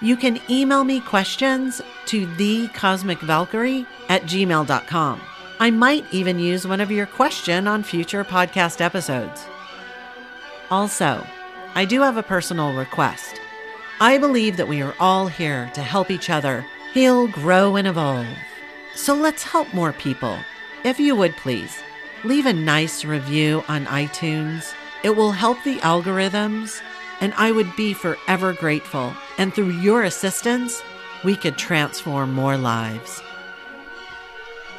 You 0.00 0.16
can 0.16 0.40
email 0.48 0.84
me 0.84 1.00
questions 1.00 1.80
to 2.06 2.26
thecosmicvalkyrie 2.26 3.86
at 4.08 4.22
gmail.com. 4.22 5.20
I 5.60 5.70
might 5.70 6.04
even 6.12 6.38
use 6.38 6.66
one 6.66 6.80
of 6.80 6.90
your 6.90 7.06
question 7.06 7.66
on 7.66 7.82
future 7.82 8.24
podcast 8.24 8.80
episodes. 8.80 9.44
Also, 10.70 11.26
I 11.74 11.84
do 11.84 12.00
have 12.02 12.16
a 12.16 12.22
personal 12.22 12.74
request. 12.74 13.40
I 14.00 14.18
believe 14.18 14.56
that 14.56 14.68
we 14.68 14.82
are 14.82 14.94
all 15.00 15.26
here 15.26 15.70
to 15.74 15.82
help 15.82 16.10
each 16.10 16.30
other 16.30 16.64
heal, 16.92 17.28
grow, 17.28 17.76
and 17.76 17.86
evolve. 17.86 18.26
So 18.94 19.14
let's 19.14 19.42
help 19.42 19.72
more 19.74 19.92
people. 19.92 20.38
If 20.84 20.98
you 20.98 21.14
would 21.16 21.36
please, 21.36 21.78
leave 22.24 22.46
a 22.46 22.52
nice 22.52 23.04
review 23.04 23.62
on 23.68 23.86
iTunes. 23.86 24.72
It 25.04 25.10
will 25.10 25.32
help 25.32 25.62
the 25.62 25.76
algorithms, 25.78 26.80
and 27.20 27.34
I 27.34 27.52
would 27.52 27.74
be 27.76 27.92
forever 27.92 28.52
grateful. 28.52 29.14
And 29.36 29.54
through 29.54 29.70
your 29.70 30.02
assistance, 30.04 30.82
we 31.24 31.36
could 31.36 31.56
transform 31.56 32.32
more 32.32 32.56
lives. 32.56 33.22